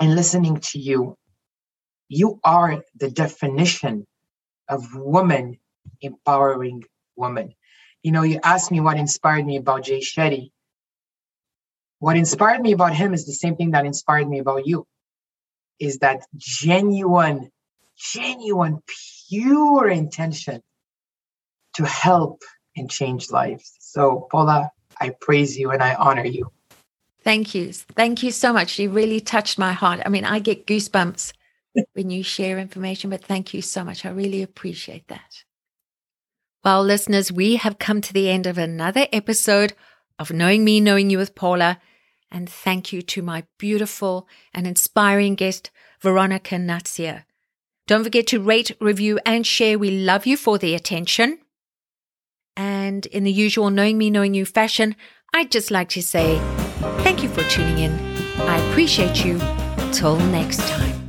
and 0.00 0.14
listening 0.14 0.58
to 0.58 0.78
you, 0.78 1.16
you 2.12 2.38
are 2.44 2.84
the 2.96 3.10
definition 3.10 4.06
of 4.68 4.94
woman 4.94 5.58
empowering 6.02 6.84
woman. 7.16 7.54
You 8.02 8.12
know, 8.12 8.22
you 8.22 8.38
asked 8.42 8.70
me 8.70 8.80
what 8.80 8.98
inspired 8.98 9.46
me 9.46 9.56
about 9.56 9.84
Jay 9.84 10.00
Shetty. 10.00 10.50
What 12.00 12.16
inspired 12.16 12.60
me 12.60 12.72
about 12.72 12.94
him 12.94 13.14
is 13.14 13.24
the 13.24 13.32
same 13.32 13.56
thing 13.56 13.70
that 13.70 13.86
inspired 13.86 14.28
me 14.28 14.40
about 14.40 14.66
you. 14.66 14.86
Is 15.80 15.98
that 15.98 16.26
genuine, 16.36 17.50
genuine, 17.96 18.82
pure 19.28 19.88
intention 19.88 20.62
to 21.76 21.86
help 21.86 22.42
and 22.76 22.90
change 22.90 23.30
lives. 23.30 23.72
So, 23.80 24.28
Paula, 24.30 24.70
I 25.00 25.14
praise 25.20 25.58
you 25.58 25.70
and 25.70 25.82
I 25.82 25.94
honor 25.94 26.26
you. 26.26 26.52
Thank 27.24 27.54
you. 27.54 27.72
Thank 27.72 28.22
you 28.22 28.32
so 28.32 28.52
much. 28.52 28.78
You 28.78 28.90
really 28.90 29.20
touched 29.20 29.58
my 29.58 29.72
heart. 29.72 30.00
I 30.04 30.08
mean, 30.08 30.24
I 30.24 30.40
get 30.40 30.66
goosebumps 30.66 31.32
when 31.94 32.10
you 32.10 32.22
share 32.22 32.58
information, 32.58 33.10
but 33.10 33.24
thank 33.24 33.54
you 33.54 33.62
so 33.62 33.84
much. 33.84 34.04
I 34.04 34.10
really 34.10 34.42
appreciate 34.42 35.08
that. 35.08 35.44
Well, 36.64 36.82
listeners, 36.84 37.32
we 37.32 37.56
have 37.56 37.78
come 37.78 38.00
to 38.00 38.12
the 38.12 38.30
end 38.30 38.46
of 38.46 38.58
another 38.58 39.06
episode 39.12 39.72
of 40.18 40.30
Knowing 40.32 40.64
Me, 40.64 40.80
Knowing 40.80 41.10
You 41.10 41.18
with 41.18 41.34
Paula. 41.34 41.80
And 42.30 42.48
thank 42.48 42.92
you 42.92 43.02
to 43.02 43.22
my 43.22 43.44
beautiful 43.58 44.28
and 44.54 44.66
inspiring 44.66 45.34
guest, 45.34 45.70
Veronica 46.00 46.54
Natsia. 46.54 47.24
Don't 47.86 48.04
forget 48.04 48.26
to 48.28 48.40
rate, 48.40 48.70
review, 48.80 49.18
and 49.26 49.46
share. 49.46 49.78
We 49.78 49.90
love 49.90 50.24
you 50.24 50.36
for 50.36 50.56
the 50.56 50.74
attention. 50.74 51.38
And 52.56 53.06
in 53.06 53.24
the 53.24 53.32
usual 53.32 53.70
knowing 53.70 53.98
me, 53.98 54.10
knowing 54.10 54.34
you 54.34 54.46
fashion, 54.46 54.94
I'd 55.34 55.50
just 55.50 55.70
like 55.70 55.88
to 55.90 56.02
say 56.02 56.38
thank 57.02 57.22
you 57.22 57.28
for 57.28 57.42
tuning 57.44 57.78
in. 57.78 57.92
I 58.40 58.58
appreciate 58.70 59.24
you. 59.24 59.40
Till 59.92 60.16
next 60.16 60.66
time. 60.68 61.01